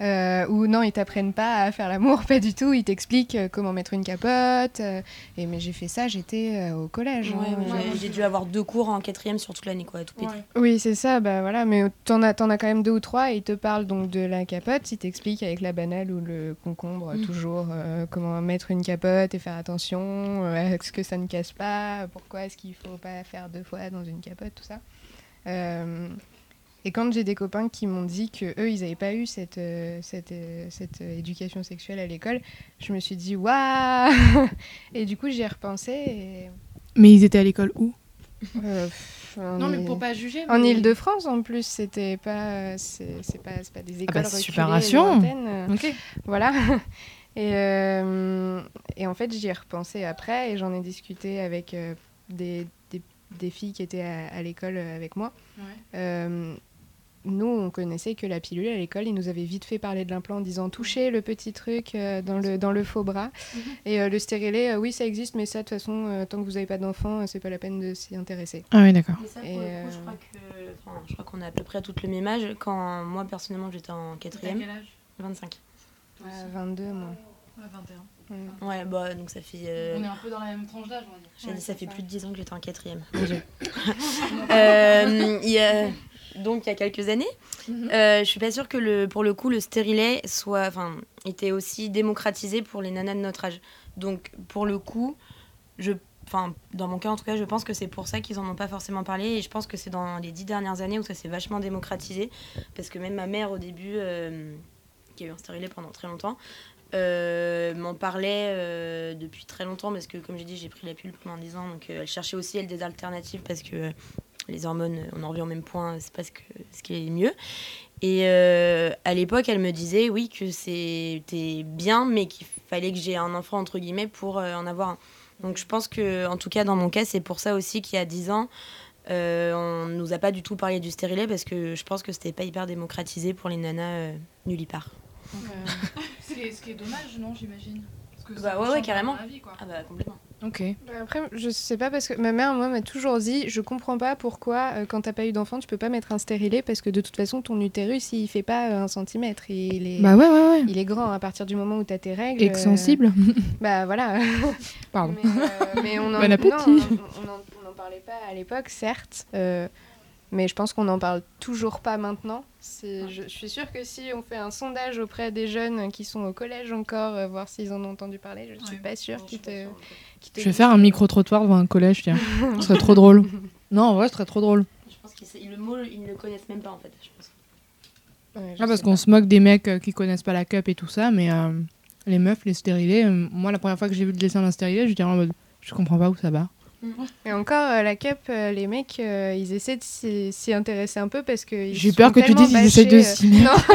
[0.00, 2.72] Euh, ou non, ils t'apprennent pas à faire l'amour, pas du tout.
[2.72, 4.80] Ils t'expliquent euh, comment mettre une capote.
[4.80, 5.02] euh,
[5.36, 7.32] et mais j'ai fait ça, j'étais euh, au collège.
[7.32, 7.76] Ouais, hein.
[8.00, 10.26] j'ai- dû avoir deux cours en quatrième sur toute l'année, quoi, tout petit.
[10.56, 13.30] Oui, c'est ça, bah voilà, mais t'en as, t'en as quand même deux ou trois
[13.32, 16.56] et ils te parlent donc de la capote, ils t'expliquent avec la banale ou le
[16.64, 17.20] concombre Mm.
[17.26, 21.52] toujours euh, comment mettre une capote et faire attention, euh, est-ce que ça ne casse
[21.52, 24.78] pas, pourquoi est-ce qu'il faut pas faire deux fois dans une capote, tout ça.
[25.46, 26.08] Euh,
[26.84, 29.58] et quand j'ai des copains qui m'ont dit que eux ils n'avaient pas eu cette,
[29.58, 32.40] euh, cette, euh, cette euh, éducation sexuelle à l'école,
[32.78, 34.12] je me suis dit waouh
[34.94, 36.50] Et du coup j'y ai repensé et...
[36.96, 37.92] Mais ils étaient à l'école où?
[38.64, 40.44] Euh, pff, Non, mais pour pas juger.
[40.48, 44.24] en mais- Ile-de-France, en plus, c'était pas, c'est c'est pas, c'est pas des écoles bah,
[44.24, 45.94] c'est reculées, super Ok.
[46.24, 46.52] voilà.
[47.36, 48.60] Et, euh,
[48.96, 51.94] et en fait, j'y ai repensé après et j'en ai discuté avec euh,
[52.28, 53.00] des, des
[53.38, 55.32] des filles qui étaient à, à l'école avec moi.
[55.94, 56.56] Euh,
[57.24, 59.06] nous, on connaissait que la pilule à l'école.
[59.06, 62.22] Ils nous avaient vite fait parler de l'implant en disant touchez le petit truc euh,
[62.22, 63.30] dans, le, dans le faux bras.
[63.84, 66.38] Et euh, le stérilet, euh, oui, ça existe, mais ça, de toute façon, euh, tant
[66.38, 68.64] que vous n'avez pas d'enfant, euh, c'est pas la peine de s'y intéresser.
[68.70, 69.16] Ah oui, d'accord.
[69.44, 70.38] Euh, je crois que,
[71.08, 72.56] je crois qu'on est à peu près à tout le même âge.
[72.58, 74.62] Quand moi, personnellement, j'étais en quatrième,
[75.18, 75.58] 25.
[76.24, 77.08] À 22, moi.
[77.58, 77.96] 21.
[78.30, 78.36] Ouais.
[78.62, 79.58] Ouais, bah, donc ça fait.
[79.66, 81.28] euh, est un peu dans la même tranche d'âge, on va dire.
[81.38, 83.02] J'ai dit, ça fait plus de 10 ans que j'étais en quatrième.
[84.50, 85.88] Euh, il y a-
[86.42, 87.28] donc, il y a quelques années,
[87.68, 87.90] Mhm.
[87.92, 91.52] euh, je suis pas sûre que le, pour le coup, le stérilet soit, enfin, était
[91.52, 93.60] aussi démocratisé pour les nanas de notre âge.
[93.96, 95.16] Donc, pour le coup,
[95.78, 95.92] je,
[96.26, 98.48] enfin, dans mon cas en tout cas, je pense que c'est pour ça qu'ils en
[98.48, 99.24] ont pas forcément parlé.
[99.38, 102.30] Et je pense que c'est dans les dix dernières années où ça s'est vachement démocratisé.
[102.74, 104.54] Parce que même ma mère, au début, euh,
[105.16, 106.36] qui a eu un stérilet pendant très longtemps,
[106.94, 110.94] euh, m'en parlait euh, depuis très longtemps parce que comme j'ai dit j'ai pris la
[110.94, 113.92] pilule pendant 10 ans donc euh, elle cherchait aussi elle des alternatives parce que
[114.50, 116.42] les hormones on en revient au même point c'est pas ce, que,
[116.72, 117.32] ce qui est mieux.
[118.02, 122.98] Et euh, à l'époque elle me disait oui que c'était bien mais qu'il fallait que
[122.98, 124.98] j'ai un enfant entre guillemets pour euh, en avoir un.
[125.40, 127.98] Donc je pense que en tout cas dans mon cas c'est pour ça aussi qu'il
[127.98, 128.48] y a 10 ans
[129.10, 132.12] euh, on nous a pas du tout parlé du stérilet parce que je pense que
[132.12, 134.12] c'était pas hyper démocratisé pour les nanas
[134.46, 134.90] nulle part
[136.20, 137.82] Ce qui, est, ce qui est dommage, non, j'imagine.
[138.40, 139.16] Bah ouais, ouais, carrément.
[139.28, 139.52] vie, quoi.
[139.58, 140.62] ah bah complètement Ok.
[140.86, 143.98] Bah Après, je sais pas parce que ma mère, moi, m'a toujours dit je comprends
[143.98, 146.80] pas pourquoi, euh, quand t'as pas eu d'enfant, tu peux pas mettre un stérilet parce
[146.80, 149.50] que de toute façon, ton utérus, il fait pas euh, un centimètre.
[149.50, 150.64] Il est, Bah ouais, ouais, ouais.
[150.66, 152.42] il est grand à partir du moment où t'as tes règles.
[152.42, 153.06] Extensible.
[153.06, 154.18] euh, Bah voilà.
[154.92, 155.14] Pardon.
[155.22, 156.50] Mais, euh, mais on en, Bon appétit.
[156.50, 159.26] non, on, on en, on en parlait pas à l'époque, certes.
[160.32, 162.44] Mais je pense qu'on n'en parle toujours pas maintenant.
[162.82, 166.20] Je, je suis sûre que si on fait un sondage auprès des jeunes qui sont
[166.24, 168.82] au collège encore, euh, voir s'ils en ont entendu parler, je suis Ouais.
[168.82, 169.66] pas sûre qu'ils te,
[170.36, 172.16] Je vais faire un micro-trottoir devant un collège, tiens.
[172.56, 173.22] Ce serait trop drôle.
[173.72, 174.64] Non, en vrai, ce serait trop drôle.
[174.90, 176.90] Je pense que le mot, ils ne le connaissent même pas en fait.
[177.00, 177.30] Je pense.
[178.34, 180.68] Ouais, je Ah, parce qu'on se moque des mecs euh, qui connaissent pas la cup
[180.68, 181.52] et tout ça, mais euh,
[182.06, 184.50] les meufs, les stérilés, euh, moi, la première fois que j'ai vu le dessin d'un
[184.50, 186.48] stérilet, j'étais en mode, je comprends pas où ça va.
[187.26, 189.82] Et encore, euh, la cup, euh, les mecs, euh, ils essaient de
[190.32, 191.72] s'y intéresser un peu parce que.
[191.72, 193.66] J'ai peur que tu dises ils essayent de s'y mettre.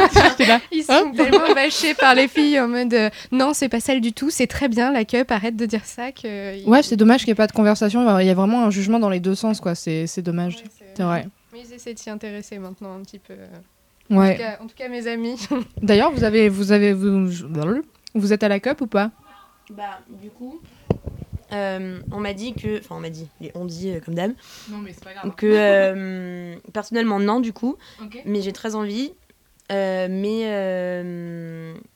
[0.48, 3.78] Non, ils Hein sont tellement bâchés par les filles en mode euh, non, c'est pas
[3.80, 6.10] celle du tout, c'est très bien la cup, arrête de dire ça.
[6.10, 8.18] Que Ouais, c'est dommage qu'il n'y ait pas de conversation.
[8.20, 9.74] Il y a vraiment un jugement dans les deux sens, quoi.
[9.76, 10.56] C'est c'est dommage.
[10.56, 10.62] Ouais,
[10.96, 11.28] c'est- vrai.
[11.52, 13.34] Mais ils essaient de s'y intéresser maintenant un petit peu.
[14.10, 14.36] En, tout Ouais.
[14.36, 15.36] cas, en tout cas, mes amis.
[15.82, 17.28] D'ailleurs, vous avez, vous avez, vous,
[18.14, 19.10] vous êtes à la cup ou pas?
[19.70, 20.60] Bah du coup,
[21.52, 24.34] euh, on m'a dit que, enfin on m'a dit, on dit euh, comme dame,
[24.70, 25.34] Non, mais c'est pas grave.
[25.36, 27.76] que euh, personnellement non du coup,
[28.24, 29.12] mais j'ai très envie.
[29.70, 30.44] Mais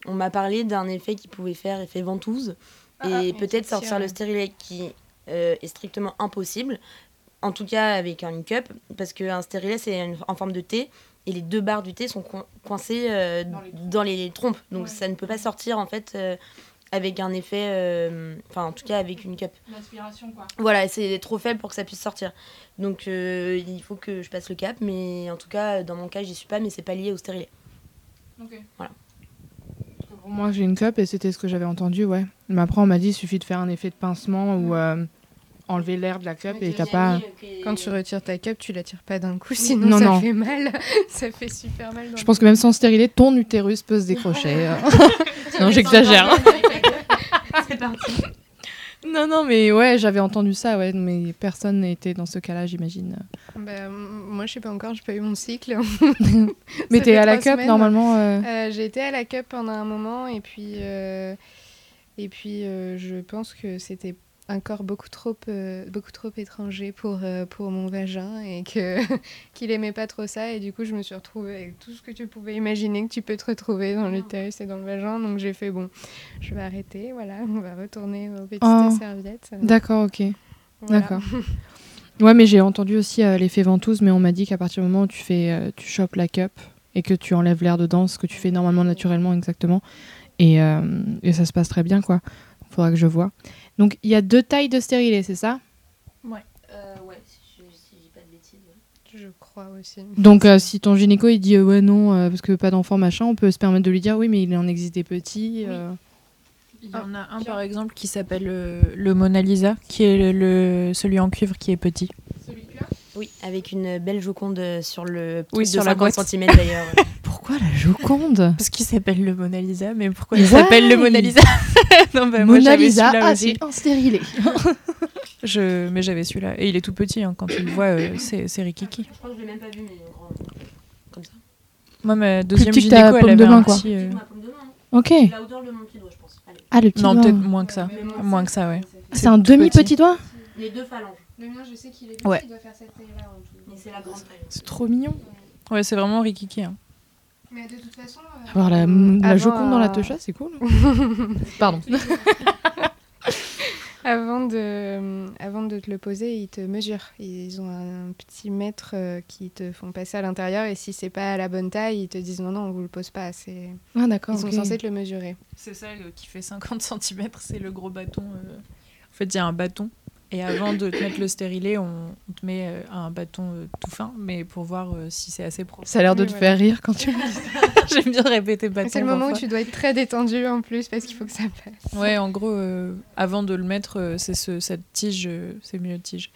[0.06, 2.56] on m'a parlé d'un effet qui pouvait faire effet ventouse
[3.00, 4.90] Ah, et ah, peut-être sortir le stérilet qui
[5.26, 6.78] est strictement impossible.
[7.42, 10.90] En tout cas avec une cup, parce qu'un stérilet c'est en forme de T
[11.26, 13.08] et les deux barres du T sont coin- coincées
[13.46, 14.88] Dans les dans les trompes, donc Ouais.
[14.90, 16.16] ça ne peut pas sortir en fait
[16.92, 19.52] avec un effet, euh, enfin en tout cas avec une cup.
[19.70, 20.46] L'aspiration, quoi.
[20.58, 22.32] Voilà, c'est trop faible pour que ça puisse sortir.
[22.78, 26.08] Donc euh, il faut que je passe le cap, mais en tout cas dans mon
[26.08, 27.48] cas j'y suis pas, mais c'est pas lié au stérilet.
[28.42, 28.60] Ok.
[28.76, 28.92] Voilà.
[30.22, 32.26] Pour moi, j'ai une cup et c'était ce que j'avais entendu, ouais.
[32.48, 35.04] Mais après, on m'a dit il suffit de faire un effet de pincement ou euh,
[35.66, 37.20] enlever l'air de la cup et t'as pas.
[37.64, 40.20] Quand tu retires ta cup, tu la tires pas d'un coup, sinon Non, ça non.
[40.20, 40.72] fait mal.
[41.08, 42.10] ça fait super mal.
[42.10, 44.70] dans Je pense que même sans stérilet, ton utérus peut se décrocher.
[45.60, 46.28] non, j'exagère.
[47.80, 48.22] Parti.
[49.06, 53.16] Non, non, mais ouais, j'avais entendu ça, ouais, mais personne n'était dans ce cas-là, j'imagine.
[53.56, 55.74] Bah, moi, je sais pas encore, j'ai pas eu mon cycle.
[56.90, 57.66] Mais t'es à la cup semaines.
[57.66, 58.14] normalement.
[58.16, 61.34] euh, Euh, j'ai été à la cup pendant un moment et puis, euh,
[62.18, 64.14] et puis euh, je pense que c'était
[64.50, 68.96] un corps beaucoup trop, euh, beaucoup trop étranger pour, euh, pour mon vagin et que
[69.54, 70.50] qu'il aimait pas trop ça.
[70.52, 73.12] Et du coup, je me suis retrouvée avec tout ce que tu pouvais imaginer que
[73.12, 75.20] tu peux te retrouver dans l'utérus et dans le vagin.
[75.20, 75.88] Donc j'ai fait bon,
[76.40, 77.12] je vais arrêter.
[77.12, 78.90] Voilà, on va retourner aux petites Oh.
[78.98, 79.50] serviettes.
[79.62, 80.22] D'accord, ok.
[80.82, 81.00] Voilà.
[81.00, 81.22] D'accord.
[82.20, 84.88] Ouais, mais j'ai entendu aussi euh, l'effet ventouse, mais on m'a dit qu'à partir du
[84.88, 86.52] moment où tu fais, tu chopes la cup
[86.94, 89.80] et que tu enlèves l'air dedans, ce que tu fais normalement naturellement exactement,
[90.38, 90.56] et,
[91.22, 92.20] et ça se passe très bien, quoi.
[92.70, 93.30] Faudra que je vois.
[93.80, 95.58] Donc il y a deux tailles de stérilet, c'est ça?
[96.72, 98.60] Euh, ouais, si je si je dis pas de bêtises.
[99.12, 100.02] Je crois aussi.
[100.16, 102.96] Donc euh, si ton gynéco il dit euh, ouais non euh, parce que pas d'enfant
[102.98, 105.64] machin, on peut se permettre de lui dire oui mais il en existe des petits.
[105.66, 105.90] euh.
[106.82, 110.16] Il y en a un par exemple qui s'appelle le, le Mona Lisa, qui est
[110.16, 110.32] le,
[110.88, 112.08] le- celui en cuivre qui est petit.
[113.16, 116.26] Oui, avec une belle joconde sur le Oui, sur de la 50 boîte.
[116.28, 116.86] cm d'ailleurs.
[117.50, 118.54] Pourquoi la Joconde?
[118.56, 121.40] Parce qu'il s'appelle le Mona Lisa, mais pourquoi il s'appelle le Mona Lisa?
[122.14, 123.54] Non, bah, moi, Mona j'avais Lisa, celui-là ah aussi.
[123.58, 124.20] c'est un stérilet.
[125.42, 125.88] Je...
[125.88, 126.54] Mais j'avais celui-là.
[126.60, 127.34] Et il est tout petit, hein.
[127.36, 129.06] quand tu le vois, euh, c'est c'est Rikiki.
[129.10, 130.28] Je crois que je l'ai même pas vu, mais grand.
[131.10, 131.30] Comme ça.
[132.04, 133.76] Moi, ma deuxième petit que ta gynéco, elle paume de avait main, un quoi.
[133.76, 133.94] petit...
[133.94, 134.68] euh, Ma paume de main, hein.
[134.98, 135.10] Ok.
[135.30, 136.36] La hauteur de mon petit doigt, je pense.
[136.48, 136.58] Allez.
[136.70, 137.22] Ah, le petit Non, doigt.
[137.24, 137.88] peut-être moins que ça.
[138.22, 138.80] Moins, que ça, ouais.
[139.12, 139.78] C'est un tout demi petit.
[139.82, 140.18] petit doigt
[140.58, 141.10] Les deux phalanges.
[141.38, 142.40] Le mien, je sais qu'il est Ouais.
[142.44, 143.24] il doit faire cette taille-là.
[143.68, 144.38] Mais c'est la grande taille.
[144.48, 145.14] C'est trop mignon.
[145.70, 146.62] Ouais, c'est vraiment Rikiki.
[146.62, 146.74] Hein.
[147.52, 148.20] Mais de toute façon.
[148.20, 150.52] euh, Avoir la, Mm, la avant, Joconde dans la euh, techa, c'est cool.
[151.58, 151.80] Pardon.
[154.02, 157.10] Avant de, avant de te le poser, ils te mesurent.
[157.18, 161.10] Ils ont un petit mètre euh, qui te font passer à l'intérieur et si c'est
[161.10, 163.30] pas à la bonne taille, ils te disent non, non, on vous le pose pas.
[163.34, 163.68] C'est...
[163.94, 164.34] Ah, d'accord.
[164.36, 165.36] Ils sont censés te le mesurer.
[165.54, 168.22] C'est ça euh, qui fait 50 cm, c'est le gros bâton.
[168.22, 168.56] euh.
[168.56, 169.90] En fait, il y a un bâton.
[170.32, 171.88] Et avant de te mettre le stérilet, on,
[172.28, 175.42] on te met euh, un bâton euh, tout fin, mais pour voir euh, si c'est
[175.42, 175.88] assez propre.
[175.88, 176.46] Ça a l'air de Oui, te voilà.
[176.56, 177.40] faire rire quand tu me dis ça.
[178.02, 178.88] J'aime bien répéter bâton.
[178.92, 181.32] C'est le moment où tu dois être très détendu en plus parce qu'il faut que
[181.32, 181.98] ça passe.
[182.00, 185.28] Ouais, en gros, euh, avant de le mettre, c'est ce, cette tige,
[185.62, 186.30] c'est mieux tige.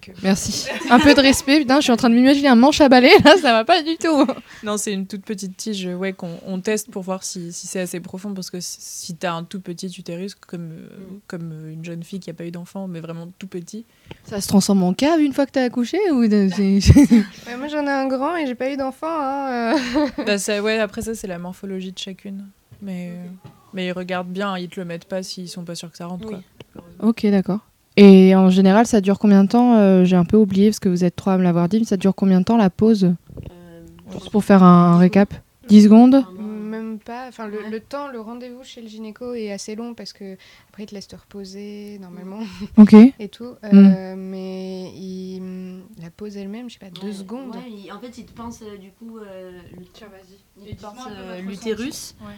[0.00, 0.66] Que- Merci.
[0.88, 3.10] Un peu de respect, putain, je suis en train de m'imaginer un manche à balai,
[3.24, 4.26] là, ça va pas du tout.
[4.62, 7.66] Non, c'est une toute petite tige, euh, ouais, qu'on on teste pour voir si, si
[7.66, 10.88] c'est assez profond, parce que si, t'as un tout petit utérus, comme, euh,
[11.26, 13.84] comme euh, une jeune fille qui a pas eu d'enfant, mais vraiment tout petit,
[14.24, 16.48] Ça se transforme en cave une fois que t'as accouché ou de-
[17.46, 19.06] Ouais, moi j'en ai un grand et j'ai pas eu d'enfant.
[19.10, 20.06] Hein, euh.
[20.24, 22.46] Bah ça, ouais, après ça, c'est la morphologie de chacune.
[22.80, 23.26] Mais, euh,
[23.74, 26.06] mais ils regardent bien, ils te le mettent pas s'ils sont pas sûrs que ça
[26.06, 26.26] rentre.
[26.26, 26.36] Oui.
[26.72, 26.84] Quoi.
[27.00, 27.60] Ok, d'accord.
[28.02, 30.88] Et en général, ça dure combien de temps Euh, J'ai un peu oublié parce que
[30.88, 33.04] vous êtes trois à me l'avoir dit, mais ça dure combien de temps la pause
[33.50, 33.82] Euh,
[34.12, 35.34] Juste pour faire un récap.
[35.68, 37.26] 10 secondes Même pas.
[37.28, 40.36] Enfin, le, temps, le rendez-vous chez le gynéco est assez long parce que
[40.70, 42.40] après il te laisse te reposer normalement
[42.78, 42.94] Ok.
[43.20, 43.54] et tout.
[43.62, 43.66] Mm.
[43.74, 47.54] Euh, Mais il- la pause elle-même, je sais pas, deux ouais, secondes.
[47.54, 50.92] ouais, il- en fait, il te pense euh, du coup euh, le- il te Dites-moi
[50.96, 52.14] pense, un peu euh, l'utérus.
[52.22, 52.34] Ouais.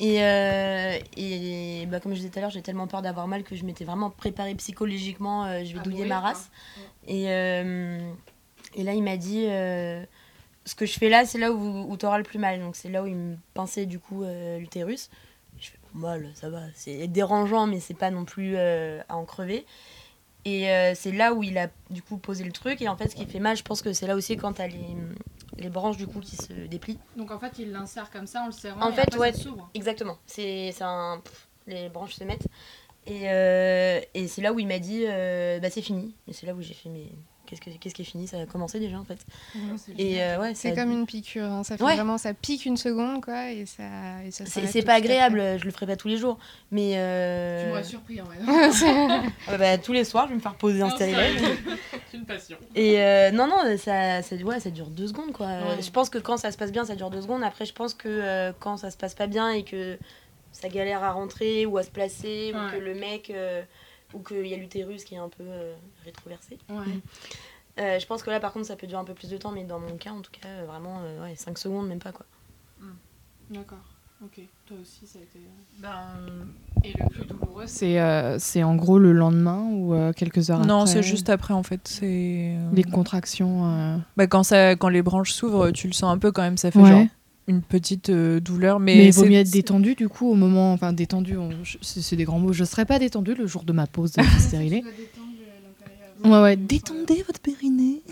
[0.00, 3.42] Et, euh, et bah, comme je disais tout à l'heure, j'ai tellement peur d'avoir mal
[3.42, 5.44] que je m'étais vraiment préparée psychologiquement.
[5.44, 6.50] euh, je vais À douiller ma race.
[7.06, 7.98] Et, euh,
[8.74, 9.46] et là, il m'a dit
[10.64, 12.60] ce que je fais là, c'est là où, tu auras le plus mal.
[12.60, 14.24] Donc, c'est là où il me pinçait du coup
[14.58, 15.10] l'utérus.
[15.58, 16.60] Je fais mal, ça va.
[16.74, 19.66] C'est dérangeant, mais c'est pas non plus à en crever.
[20.44, 22.80] Et c'est là où il a du coup posé le truc.
[22.82, 24.68] Et en fait, ce qui fait mal, je pense que c'est là aussi quand t'as
[24.68, 24.96] les,
[25.56, 26.98] les branches du coup qui se déplient.
[27.16, 28.80] Donc en fait, il l'insère comme ça en le serrant.
[28.82, 29.32] En et fait, après, ouais.
[29.32, 29.70] ça s'ouvre.
[29.74, 30.18] Exactement.
[30.26, 31.20] C'est c'est un.
[31.24, 32.46] pff, les branches se mettent.
[33.06, 36.14] Et, euh, et c'est là où il m'a dit euh, bah c'est fini.
[36.26, 37.06] Et c'est là où j'ai fait mais
[37.48, 39.18] qu'est-ce, que, qu'est-ce qui est fini Ça a commencé déjà en fait.
[39.98, 41.64] Et euh, ouais, C'est ça- comme une piqûre, hein.
[41.64, 41.94] ça fait Ouais.
[41.94, 43.82] vraiment, ça pique une seconde quoi et ça,
[44.26, 46.38] et ça C'est, pas agréable, je le ferai pas tous les jours.
[46.70, 46.96] Mais.
[46.98, 48.36] euh, surpris en vrai.
[48.46, 51.30] ah bah, bah, tous les soirs, je vais me faire poser un stérilet.
[52.10, 52.56] C'est une passion.
[52.74, 55.46] Et euh, non, non, ça, ça, ouais, ça dure deux secondes quoi.
[55.46, 55.82] Euh, Ouais.
[55.82, 57.42] Je pense que quand ça se passe bien, ça dure deux secondes.
[57.42, 59.98] Après, je pense que euh, quand ça se passe pas bien et que
[60.52, 63.62] ça galère à rentrer ou à se placer, ou que le mec, euh,
[64.14, 66.58] ou qu'il y a l'utérus qui est un peu euh, rétroversé.
[66.70, 66.76] Ouais.
[67.80, 69.52] Euh, je pense que là, par contre, ça peut durer un peu plus de temps,
[69.52, 72.12] mais dans mon cas, en tout cas, euh, vraiment, euh, ouais, 5 secondes, même pas
[72.12, 72.26] quoi.
[73.50, 73.78] D'accord.
[74.22, 74.40] Ok.
[74.66, 75.38] Toi aussi, ça a été.
[76.84, 80.66] Et le plus douloureux, c'est euh, c'est en gros le lendemain ou euh, quelques heures
[80.66, 81.80] Non, après c'est juste après en fait.
[81.86, 83.64] C'est euh, les contractions.
[83.66, 86.56] euh, bah, quand ça, quand les branches s'ouvrent, tu le sens un peu quand même.
[86.56, 86.88] Ça fait Ouais.
[86.88, 87.06] genre
[87.48, 90.72] une petite euh, douleur, mais, Mais, il vaut mieux être détendu du coup au moment.
[90.72, 91.50] Enfin, détendu, on-
[91.82, 92.52] c'est des grands mots.
[92.52, 94.84] Je serais pas détendu le jour de ma pause de stérilet.
[96.24, 96.56] Ouais, ouais.
[96.56, 98.02] Détendez votre périnée.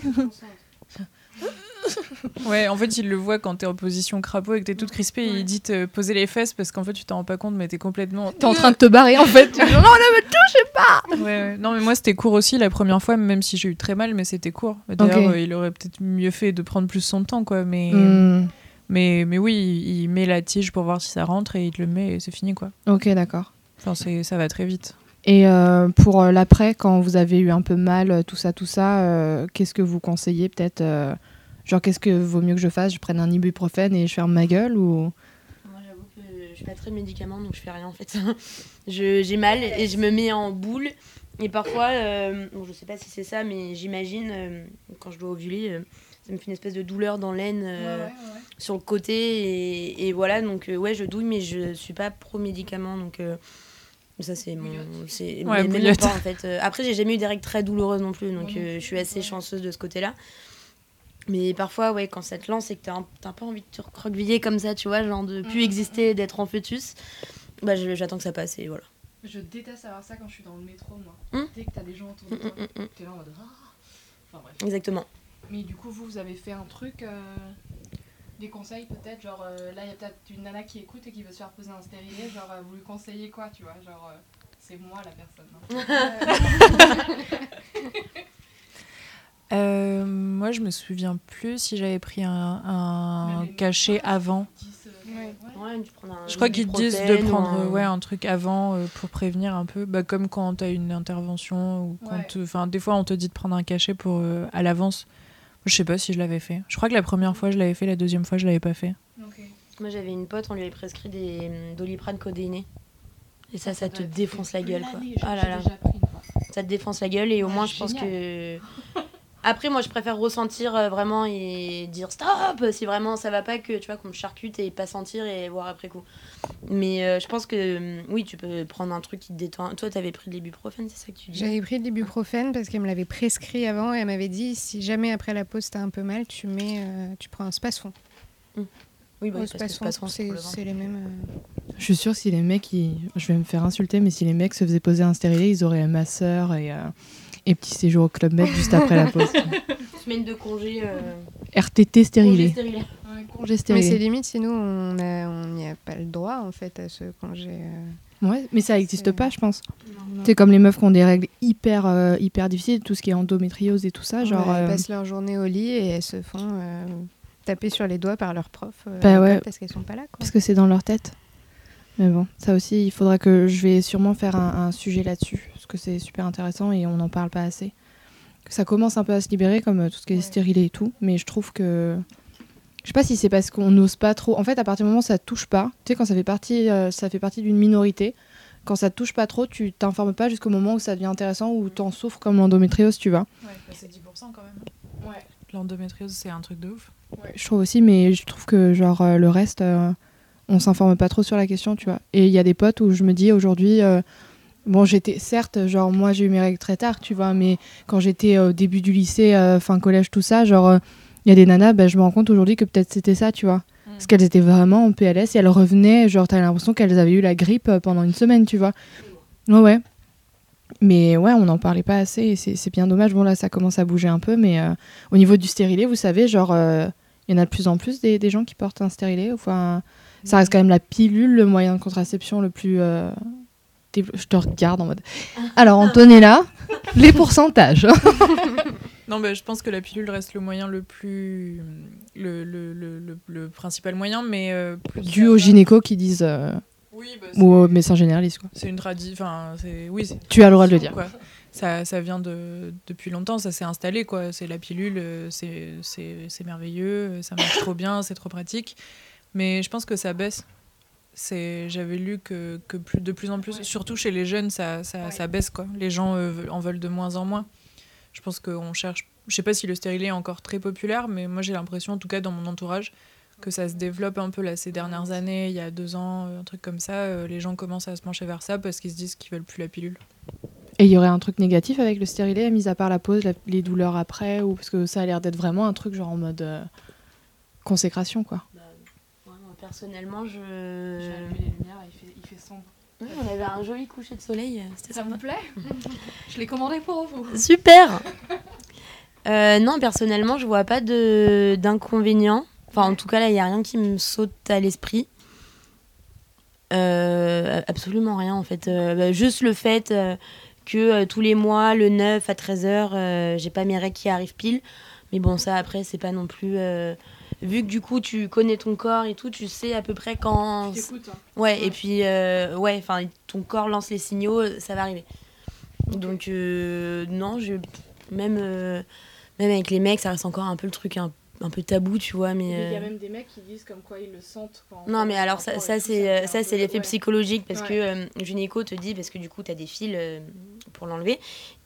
[2.45, 4.91] Ouais, en fait, il le voit quand t'es en position crapaud et que t'es toute
[4.91, 5.25] crispée.
[5.27, 7.67] Il dit te poser les fesses parce qu'en fait, tu t'en rends pas compte, mais
[7.67, 8.31] t'es complètement.
[8.33, 9.51] T'es en train de te barrer en fait.
[9.51, 11.57] Tu dis, non, là, Ouais, ouais.
[11.57, 14.13] Non, mais moi, c'était court aussi la première fois, même si j'ai eu très mal,
[14.13, 14.77] mais c'était court.
[14.89, 17.63] D'ailleurs, euh, il aurait peut-être mieux fait de prendre plus son temps, quoi.
[17.63, 18.47] Mais, Hmm,
[18.89, 21.81] mais, mais oui, il, met la tige pour voir si ça rentre et il te
[21.81, 22.71] le met et c'est fini, quoi.
[22.87, 23.53] Ok, d'accord.
[23.79, 24.95] Enfin, c'est, ça va très vite.
[25.25, 28.53] Et euh, pour euh, l'après, quand vous avez eu un peu mal, euh, tout ça,
[28.53, 31.13] tout ça, euh, qu'est-ce que vous conseillez peut-être euh,
[31.67, 32.93] Genre, qu'est-ce que vaut mieux que je fasse?
[32.93, 35.11] Je prenne un ibuprofène et je ferme ma gueule ou?
[35.65, 38.17] Moi, j'avoue que je suis pas très médicament, donc je fais rien en fait.
[38.87, 40.87] je, j'ai mal et je me mets en boule.
[41.39, 44.65] Et parfois, euh, bon, je sais pas si c'est ça, mais j'imagine, euh,
[44.99, 45.81] quand je dois ovuler, euh,
[46.27, 48.07] ça me fait une espèce de douleur dans l'aine euh,
[48.57, 49.13] sur le côté.
[49.13, 52.97] Et, et voilà, donc euh, ouais, je douille, mais je suis pas pro-médicament.
[52.97, 53.37] Donc euh,
[54.19, 54.71] ça, c'est mon.
[55.07, 56.43] C'est, même pas, en fait.
[56.45, 58.97] Euh, Après, j'ai jamais eu des règles très douloureuses non plus, donc euh, je suis
[58.97, 60.13] assez chanceuse de ce côté-là.
[61.29, 63.61] Mais parfois, ouais, quand ça te lance et que t'as un, t'as un peu envie
[63.61, 66.95] de te recroqueviller comme ça, tu vois, genre de plus exister, d'être en fœtus,
[67.61, 68.83] bah j'attends que ça passe et voilà.
[69.23, 71.15] Je déteste avoir ça quand je suis dans le métro, moi.
[71.33, 72.87] Hmm Dès que t'as des gens autour Mm, mm, mm, mm.
[72.97, 73.33] t'es là en mode.
[73.37, 73.43] ah.
[74.31, 74.55] Enfin bref.
[74.63, 75.05] Exactement.
[75.49, 77.21] Mais du coup, vous, vous avez fait un truc, euh,
[78.39, 81.11] des conseils peut-être Genre euh, là, il y a peut-être une nana qui écoute et
[81.11, 82.29] qui veut se faire poser un stérilet.
[82.29, 84.17] Genre, euh, vous lui conseillez quoi, tu vois Genre, euh,
[84.59, 85.47] C'est moi la personne.
[89.53, 94.45] Euh, moi, je me souviens plus si j'avais pris un, un cachet avant.
[95.05, 98.87] Ouais, un Je crois qu'ils te disent de prendre un- ouais, un truc avant euh,
[98.95, 102.23] pour prévenir un peu, bah, comme quand tu as une intervention ou quand Ouais.
[102.25, 105.07] te- des fois on te dit de prendre un cachet pour euh, à l'avance.
[105.67, 106.63] Je sais pas si je l'avais fait.
[106.67, 108.73] Je crois que la première fois je l'avais fait, la deuxième fois je l'avais pas
[108.73, 108.95] fait.
[109.79, 112.65] Moi, j'avais une pote, on lui avait prescrit des hum, doliprane codéiné.
[113.53, 114.99] Et ça, ça te défonce la gueule, quoi.
[115.21, 115.59] Ah là là.
[116.51, 118.57] Ça te défonce la gueule et au Ouais, moins, je pense que.
[119.43, 122.27] Après, moi, je préfère ressentir euh, vraiment et dire stop
[122.71, 125.47] si vraiment ça va pas, que tu vois, qu'on me charcute et pas sentir et
[125.49, 126.03] voir après coup.
[126.69, 129.73] Mais euh, je pense que hum, oui, tu peux prendre un truc qui te détend.
[129.75, 131.39] Toi, t'avais pris de l'ibuprofène, c'est ça que tu dis?
[131.39, 134.81] J'avais pris de l'ibuprofène parce qu'elle me l'avait prescrit avant et elle m'avait dit si
[134.81, 137.93] jamais après la pause t'as un peu mal, tu mets, euh, tu prends un spasfon.
[139.21, 140.07] Oui, bah, parce que
[140.39, 140.95] c'est les mêmes.
[140.95, 141.39] euh,
[141.77, 144.33] Je suis sûre si les mecs, ils- je vais me faire insulter, mais si les
[144.33, 146.77] mecs se faisaient poser un stérilet, ils auraient ma sœur et, euh,
[147.45, 149.23] et petit séjour au Club Med juste après la pause.
[150.03, 150.81] Semaine de congé.
[150.83, 151.13] euh,
[151.55, 152.49] RTT congé stérilé.
[152.49, 152.77] stérilé.
[153.35, 153.99] Congé Mais c'est stérilé.
[153.99, 157.49] limite, sinon on a- on n'y a pas le droit en fait à ce congé.
[157.51, 158.27] euh.
[158.27, 159.61] Ouais, mais ça n'existe pas, je pense.
[160.25, 163.11] C'est comme les meufs qui ont des règles hyper, euh, hyper difficiles, tout ce qui
[163.11, 164.25] est endométriose et tout ça.
[164.25, 166.85] Genre, Ouais, elles euh, passent leur journée au lit et elles se font euh,
[167.47, 169.39] taper sur les doigts par leurs profs euh, Bah ouais.
[169.41, 170.03] parce qu'elles sont pas là.
[170.03, 170.19] Quoi.
[170.19, 171.11] parce que c'est dans leur tête.
[171.97, 175.49] Mais bon, ça aussi, il faudra que je vais sûrement faire un, un sujet là-dessus,
[175.53, 177.73] parce que c'est super intéressant et on n'en parle pas assez.
[178.49, 180.21] Ça commence un peu à se libérer, comme euh, tout ce qui est Ouais.
[180.21, 181.97] stérilé et tout, mais je trouve que.
[182.83, 184.39] Je sais pas si c'est parce qu'on n'ose pas trop.
[184.39, 186.13] En fait, à partir du moment où ça te touche pas, tu sais, quand ça
[186.15, 188.15] fait partie, euh, ça fait partie d'une minorité,
[188.63, 191.51] quand ça te touche pas trop, tu t'informes pas jusqu'au moment où ça devient intéressant,
[191.51, 193.25] ou t'en souffres comme l'endométriose, tu vois.
[193.43, 195.09] Ouais, bah, c'est 10% quand même.
[195.09, 195.19] Ouais.
[195.53, 196.91] L'endométriose, c'est un truc de ouf.
[197.35, 199.91] Je trouve aussi, mais je trouve que genre euh, le reste, euh,
[200.49, 201.99] on s'informe pas trop sur la question, tu vois.
[202.13, 204.01] Et il y a des potes où je me dis aujourd'hui, euh,
[204.65, 207.99] bon, j'étais certes, genre moi j'ai eu mes règles très tard, tu vois, mais quand
[207.99, 210.77] j'étais au début du lycée, euh, fin collège, tout ça, genre euh,
[211.25, 213.31] il y a des nanas, bah, je me rends compte aujourd'hui que peut-être c'était ça,
[213.31, 213.63] tu vois.
[213.85, 217.21] Parce qu'elles étaient vraiment en PLS et elles revenaient, genre t'as l'impression qu'elles avaient eu
[217.21, 218.73] la grippe euh, pendant une semaine, tu vois.
[219.47, 219.79] Ouais, ouais.
[220.81, 223.13] Mais ouais, on n'en parlait pas assez et c'est c'est bien dommage.
[223.13, 224.69] Bon, là, ça commence à bouger un peu, mais euh,
[225.11, 226.87] au niveau du stérilet, vous savez, genre, euh,
[227.27, 229.31] il y en a de plus en plus des, des gens qui portent un stérilet.
[229.31, 229.81] Enfin,
[230.23, 232.79] ça reste quand même la pilule, le moyen de contraception le plus.
[232.79, 233.09] euh,
[233.95, 235.01] Je te regarde en mode.
[235.55, 236.43] Alors, Antonella,
[236.95, 237.87] les pourcentages.
[239.09, 241.61] Non, mais je pense que la pilule reste le moyen le plus.
[242.13, 244.49] le, le, le, le- le principal moyen, mais.
[244.51, 246.27] euh, plus Dû aux gynécos qui disent.
[246.97, 248.49] Euh, Oui, bah, ou médecins généralistes, quoi.
[248.53, 249.13] C'est une tradition.
[249.25, 249.89] Enfin, c'est.
[249.89, 250.93] Oui, Tu as le droit de le dire.
[250.93, 251.07] Quoi.
[251.51, 254.31] Ça, ça vient de, depuis longtemps, ça s'est installé, quoi.
[254.31, 258.29] C'est la pilule, euh, c'est c'est- c'est merveilleux, euh, ça marche trop bien, c'est trop
[258.29, 258.77] pratique.
[259.33, 260.45] Mais je pense que ça baisse.
[261.13, 264.83] C'est- J'avais lu que, que plus, de plus en plus, surtout chez les jeunes, ça,
[264.83, 265.65] ça, ça baisse, quoi.
[265.75, 267.45] Les gens euh, en veulent de moins en moins.
[268.13, 269.07] Je pense qu'on cherche.
[269.27, 271.97] Je sais pas si le stérilet est encore très populaire, mais moi j'ai l'impression, en
[271.97, 272.93] tout cas dans mon entourage,
[273.41, 276.27] que ça se développe un peu là ces dernières années, il y a deux ans,
[276.27, 276.93] euh, un truc comme ça.
[276.93, 279.43] euh, les gens commencent à se pencher vers ça parce qu'ils se disent qu'ils veulent
[279.43, 279.97] plus la pilule.
[280.79, 283.23] Et il y aurait un truc négatif avec le stérilet, mis à part la pause,
[283.23, 286.09] la- les douleurs après, ou parce que ça a l'air d'être vraiment un truc genre
[286.09, 286.63] en mode euh,
[287.63, 288.43] consécration, quoi.
[288.55, 288.61] Ouais,
[289.25, 290.39] moi, personnellement, je.
[290.39, 291.81] les lumières,
[292.15, 292.63] il fait, sombre.
[293.01, 294.63] Ouais, on avait un joli coucher de soleil.
[294.87, 295.09] Ça sympa.
[295.11, 295.35] vous plaît
[296.29, 297.25] Je l'ai commandé pour vous.
[297.37, 297.99] Super
[299.27, 302.45] Euh, Non, personnellement, je vois pas de d'inconvénients.
[302.69, 305.07] Enfin, en tout cas, là, il n'y a rien qui me saute à l'esprit.
[306.73, 308.67] Euh, absolument rien, en fait.
[308.67, 310.15] Euh, bah, juste le fait euh,
[310.65, 314.61] que tous les mois, le 9 à 13h, j'ai pas mes règles qui arrivent pile.
[315.13, 316.57] Mais bon, ça, après, c'est pas non plus...
[317.43, 320.15] Vu que du coup, tu connais ton corps et tout, tu sais à peu près
[320.15, 320.73] quand...
[321.35, 325.05] Ouais, et puis, ouais, enfin, ton corps lance les signaux, ça va arriver.
[325.87, 327.53] Donc, non, je,
[328.11, 328.35] même,
[329.39, 331.11] même avec les mecs, ça reste encore un peu le truc un,
[331.41, 332.45] un peu tabou, tu vois, mais...
[332.49, 334.87] Il y a euh, même des mecs qui disent comme quoi ils le sentent quand.
[334.87, 337.67] Non, mais alors, ça, ça c'est euh, ça, c'est l'effet psychologique parce Ouais.
[337.67, 340.19] que euh, le gynéco te dit, parce que du coup, tu as des fils euh,
[340.73, 341.19] pour l'enlever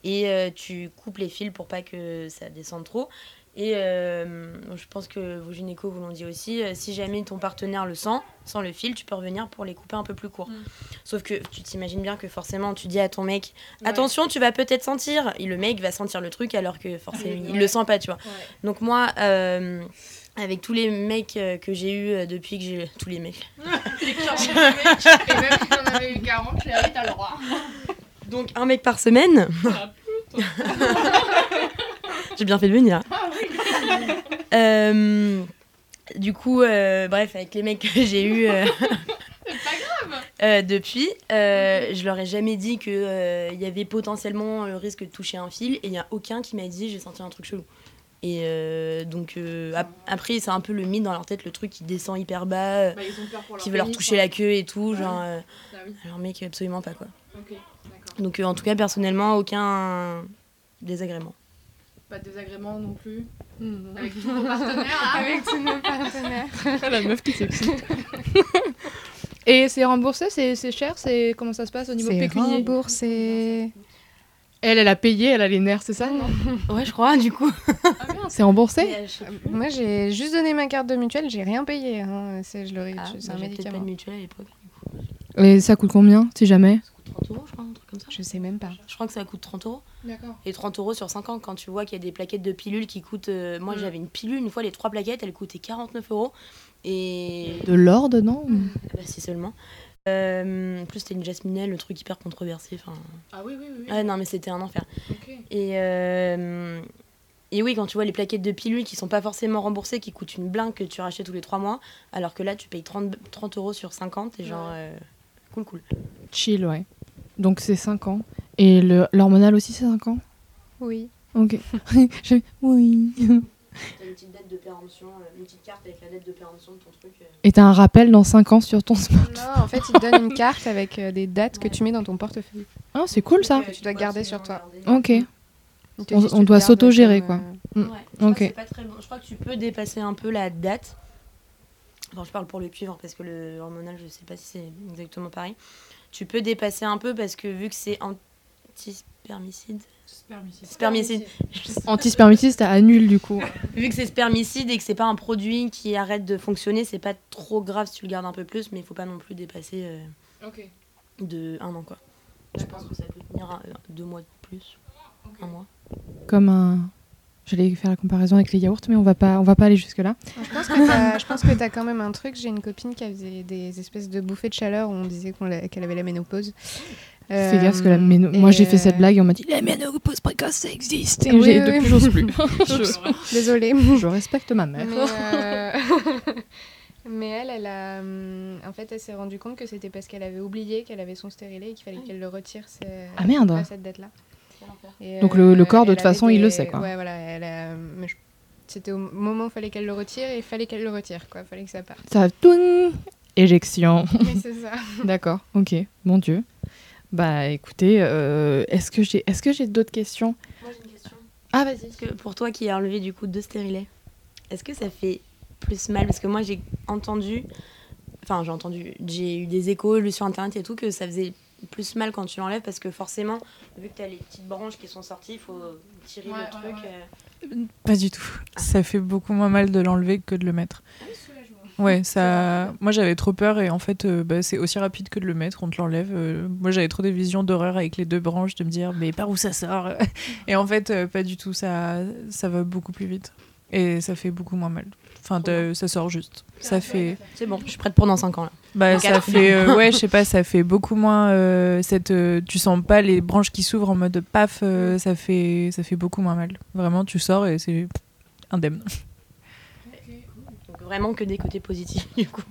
[0.03, 3.07] et euh, tu coupes les fils pour pas que ça descende trop.
[3.57, 7.37] Et euh, je pense que vos gynécos vous l'ont dit aussi, euh, si jamais ton
[7.37, 10.29] partenaire le sent, sans le fil, tu peux revenir pour les couper un peu plus
[10.29, 10.47] court.
[10.47, 10.63] Mm.
[11.03, 14.53] Sauf que tu t'imagines bien que forcément, tu dis à ton mec, attention, tu vas
[14.53, 15.33] peut-être sentir.
[15.37, 18.07] Et le mec va sentir le truc alors que forcément, il le sent pas, tu
[18.07, 18.19] vois.
[18.63, 19.83] Donc moi, euh,
[20.37, 22.89] avec tous les mecs que j'ai eu depuis que j'ai...
[22.99, 23.49] Tous les mecs.
[24.01, 27.37] Et même si on avait eu 40, Cléry, t'as le droit.
[28.27, 29.49] Donc un mec par semaine.
[32.37, 33.01] J'ai bien fait de venir.
[34.53, 35.43] Euh,
[36.17, 38.47] du coup, euh, bref, avec les mecs que j'ai eu.
[40.43, 45.01] Euh, depuis, euh, je leur ai jamais dit qu'il il y avait potentiellement le risque
[45.01, 47.29] de toucher un fil et il n'y a aucun qui m'a dit j'ai senti un
[47.29, 47.63] truc chelou.
[48.23, 51.51] Et euh, donc, euh, ap- après, c'est un peu le mythe dans leur tête, le
[51.51, 52.93] truc qui descend hyper bas, euh,
[53.59, 54.95] qui veut leur toucher la queue et tout.
[54.95, 55.39] Genre, euh,
[56.05, 57.07] alors, mec, absolument pas quoi.
[58.17, 60.23] Donc, euh, en tout cas, personnellement, aucun
[60.81, 61.33] désagrément.
[62.11, 63.25] Pas de désagrément non plus.
[63.59, 63.95] Mhm.
[63.97, 65.15] Avec tous vos partenaires.
[65.17, 66.91] Avec tous nos partenaires.
[66.91, 67.83] la meuf qui s'excite.
[69.47, 72.57] Et c'est remboursé, c'est c'est cher, c'est comment ça se passe au niveau C'est pécunier?
[72.57, 73.71] remboursé.
[74.61, 76.07] Elle, elle a payé, elle a les nerfs, c'est ça?
[76.11, 76.27] Non
[76.75, 77.49] Ouais, je crois, du coup.
[78.29, 78.81] C'est remboursé?
[78.93, 79.07] Euh.
[79.49, 82.01] Moi, j'ai juste donné ma carte de mutuelle, j'ai rien payé.
[82.01, 82.41] Hein.
[82.43, 83.79] C'est je l'aurais- Ah, c'est bah, un peut-être pas médicament.
[83.79, 84.47] de mutuelle à l'époque.
[85.37, 86.75] Et ça coûte combien, si jamais?
[86.83, 88.07] Ça coûte 30 euros, je crois, un truc comme ça.
[88.09, 88.71] Je sais même pas.
[88.87, 89.81] Je crois que ça coûte 30 euros.
[90.03, 90.35] D'accord.
[90.45, 92.51] Et 30 euros sur 5 ans, quand tu vois qu'il y a des plaquettes de
[92.51, 93.29] pilules qui coûtent.
[93.29, 93.79] euh, moi, Mm.
[93.79, 96.33] j'avais une pilule, une fois, les trois plaquettes, elles coûtaient 49 euros.
[96.83, 97.57] Et.
[97.65, 99.53] De l'or dedans Ah bah, si seulement.
[100.07, 102.75] Euh, en plus, c'était une jasminelle, le truc hyper controversé.
[102.81, 102.97] Enfin...
[103.31, 103.85] Ah oui, oui, oui.
[103.89, 104.83] Ah non, mais c'était un enfer.
[105.51, 106.81] Et, euh,
[107.51, 110.11] et oui, quand tu vois les plaquettes de pilules qui sont pas forcément remboursées, qui
[110.11, 111.79] coûtent une blinde que tu rachètes tous les 3 mois,
[112.13, 114.69] alors que là, tu payes 30, 30 euros sur 50 et genre.
[114.71, 114.91] euh,
[115.53, 115.81] cool, cool.
[116.31, 116.85] Chill, ouais.
[117.41, 118.19] Donc c'est 5 ans.
[118.57, 118.81] Et
[119.13, 120.17] l'hormonal aussi, c'est 5 ans?
[120.79, 121.07] Oui.
[121.33, 121.57] Ok.
[122.23, 123.13] Je- Oui.
[123.17, 123.23] T'as
[124.05, 126.77] une petite date de péremption, euh, une petite carte avec la date de péremption de
[126.79, 127.13] ton truc.
[127.21, 127.25] euh.
[127.43, 129.33] Et t'as un rappel dans 5 ans sur ton smartphone?
[129.57, 131.91] Non, en fait, ils te donnent une carte avec euh, des dates que tu mets
[131.93, 132.65] dans ton portefeuille.
[132.93, 133.61] Ah, c'est cool ça.
[133.65, 134.69] Que tu dois garder sur toi.
[134.87, 135.11] Ok.
[136.11, 137.39] On- doit s'auto-gérer, quoi.
[137.77, 138.53] euh, Ouais, je crois Ok.
[138.53, 138.93] pas très bon.
[138.99, 140.97] Je crois que tu peux dépasser un peu la date.
[142.13, 144.71] Enfin, je parle pour le cuivre parce que le hormonal, je sais pas si c'est
[144.91, 145.55] exactement pareil.
[146.11, 149.79] Tu peux dépasser un peu parce que vu que c'est antispermicide,
[150.63, 151.23] spermicide,
[151.87, 153.41] Antispermicide, ça annule du coup.
[153.75, 156.99] vu que c'est spermicide et que c'est pas un produit qui arrête de fonctionner, c'est
[156.99, 159.17] pas trop grave si tu le gardes un peu plus, mais il faut pas non
[159.19, 160.67] plus dépasser euh, Ok.
[161.19, 161.97] de un an quoi.
[162.57, 164.77] Je pense que ça peut tenir un- euh, deux mois de plus,
[165.41, 165.65] un mois.
[166.27, 166.89] Comme un.
[167.45, 169.75] J'allais faire la comparaison avec les yaourts, mais on va pas, on va pas aller
[169.75, 170.15] jusque là.
[170.37, 170.53] Je
[171.25, 172.35] pense que tu as quand même un truc.
[172.35, 175.33] J'ai une copine qui faisait des espèces de bouffées de chaleur où on disait
[175.69, 176.53] qu'elle avait la ménopause.
[177.27, 179.23] Fais gaffe parce que la Euh, méno- Moi j'ai fait cette euh, blague et on
[179.23, 181.25] m'a dit la ménopause précoce ça existe.
[181.25, 181.87] Et Oui, j'ai- oui, depuis oui.
[181.87, 182.27] j'ose plus.
[182.67, 183.73] je, Désolée.
[183.99, 184.85] je respecte ma mère.
[184.85, 184.97] Mais,
[185.33, 186.33] euh,
[187.09, 190.23] mais elle, elle a, hum, en fait, elle s'est rendue compte que c'était parce qu'elle
[190.23, 192.65] avait oublié qu'elle avait son stérilet et qu'il fallait qu'elle le retire
[193.17, 193.51] Ah, merde.
[193.51, 194.09] à cette date-là.
[194.99, 196.79] Et, Donc le- le corps, de toute façon, il le sait, quoi.
[196.79, 197.15] Ouais, voilà.
[197.15, 198.15] Elle a- mais je-
[198.67, 201.27] C'était au moment où il fallait qu'elle le retire et il fallait qu'elle le retire,
[201.29, 201.41] quoi.
[201.41, 201.99] Il fallait que ça parte.
[202.09, 202.93] Ça toum,
[203.35, 204.05] éjection.
[204.23, 204.71] Mais c'est ça.
[205.03, 205.39] D'accord.
[205.55, 205.75] Ok.
[206.05, 206.43] Mon Dieu.
[207.11, 210.35] Bah écoutez, euh, est-ce que j'ai, est-ce que j'ai d'autres questions?
[210.61, 211.11] Moi j'ai une question.
[211.51, 211.87] Ah vas-y.
[211.89, 213.87] Est-ce que pour toi qui as enlevé du coup deux stérilets,
[214.49, 215.19] est-ce que ça fait
[215.59, 216.05] plus mal?
[216.05, 217.43] Parce que moi j'ai entendu,
[218.23, 221.33] enfin j'ai entendu, j'ai eu des échos lu sur internet et tout, que ça faisait
[221.67, 223.37] plus mal quand tu l'enlèves parce que forcément,
[223.77, 225.61] vu que tu as les petites branches qui sont sorties, il faut
[226.05, 226.83] tirer Ouais, le ouais, truc.
[226.83, 226.89] ouais.
[227.53, 227.65] euh.
[227.83, 228.21] Pas du tout.
[228.57, 230.83] Ça fait beaucoup moins mal de l'enlever que de le mettre.
[231.79, 232.73] Ouais, ça.
[232.79, 235.33] Moi, j'avais trop peur et en fait, euh, bah, c'est aussi rapide que de le
[235.33, 235.63] mettre.
[235.63, 236.09] On te l'enlève.
[236.11, 239.11] euh, Moi, j'avais trop des visions d'horreur avec les deux branches, de me dire, mais
[239.11, 239.89] par où ça sort
[240.47, 241.53] Et en fait, euh, pas du tout.
[241.53, 241.97] Ça,
[242.29, 243.33] ça va beaucoup plus vite
[243.71, 244.85] et ça fait beaucoup moins mal.
[245.23, 246.43] Enfin, de- ça sort juste.
[246.59, 247.17] Ça fait.
[247.35, 248.51] C'est bon, je suis prête pour dans 5 ans là.
[248.73, 252.11] Bah, ça fait, euh, ouais, je sais pas, ça fait beaucoup moins euh, cette.
[252.11, 255.83] euh, tu sens pas les branches qui s'ouvrent en mode paf, euh, ça fait, ça
[255.83, 256.57] fait beaucoup moins mal.
[256.73, 257.87] Vraiment, tu sors et c'est
[258.49, 258.81] indemne.
[260.67, 262.43] Donc vraiment que des côtés positifs du coup.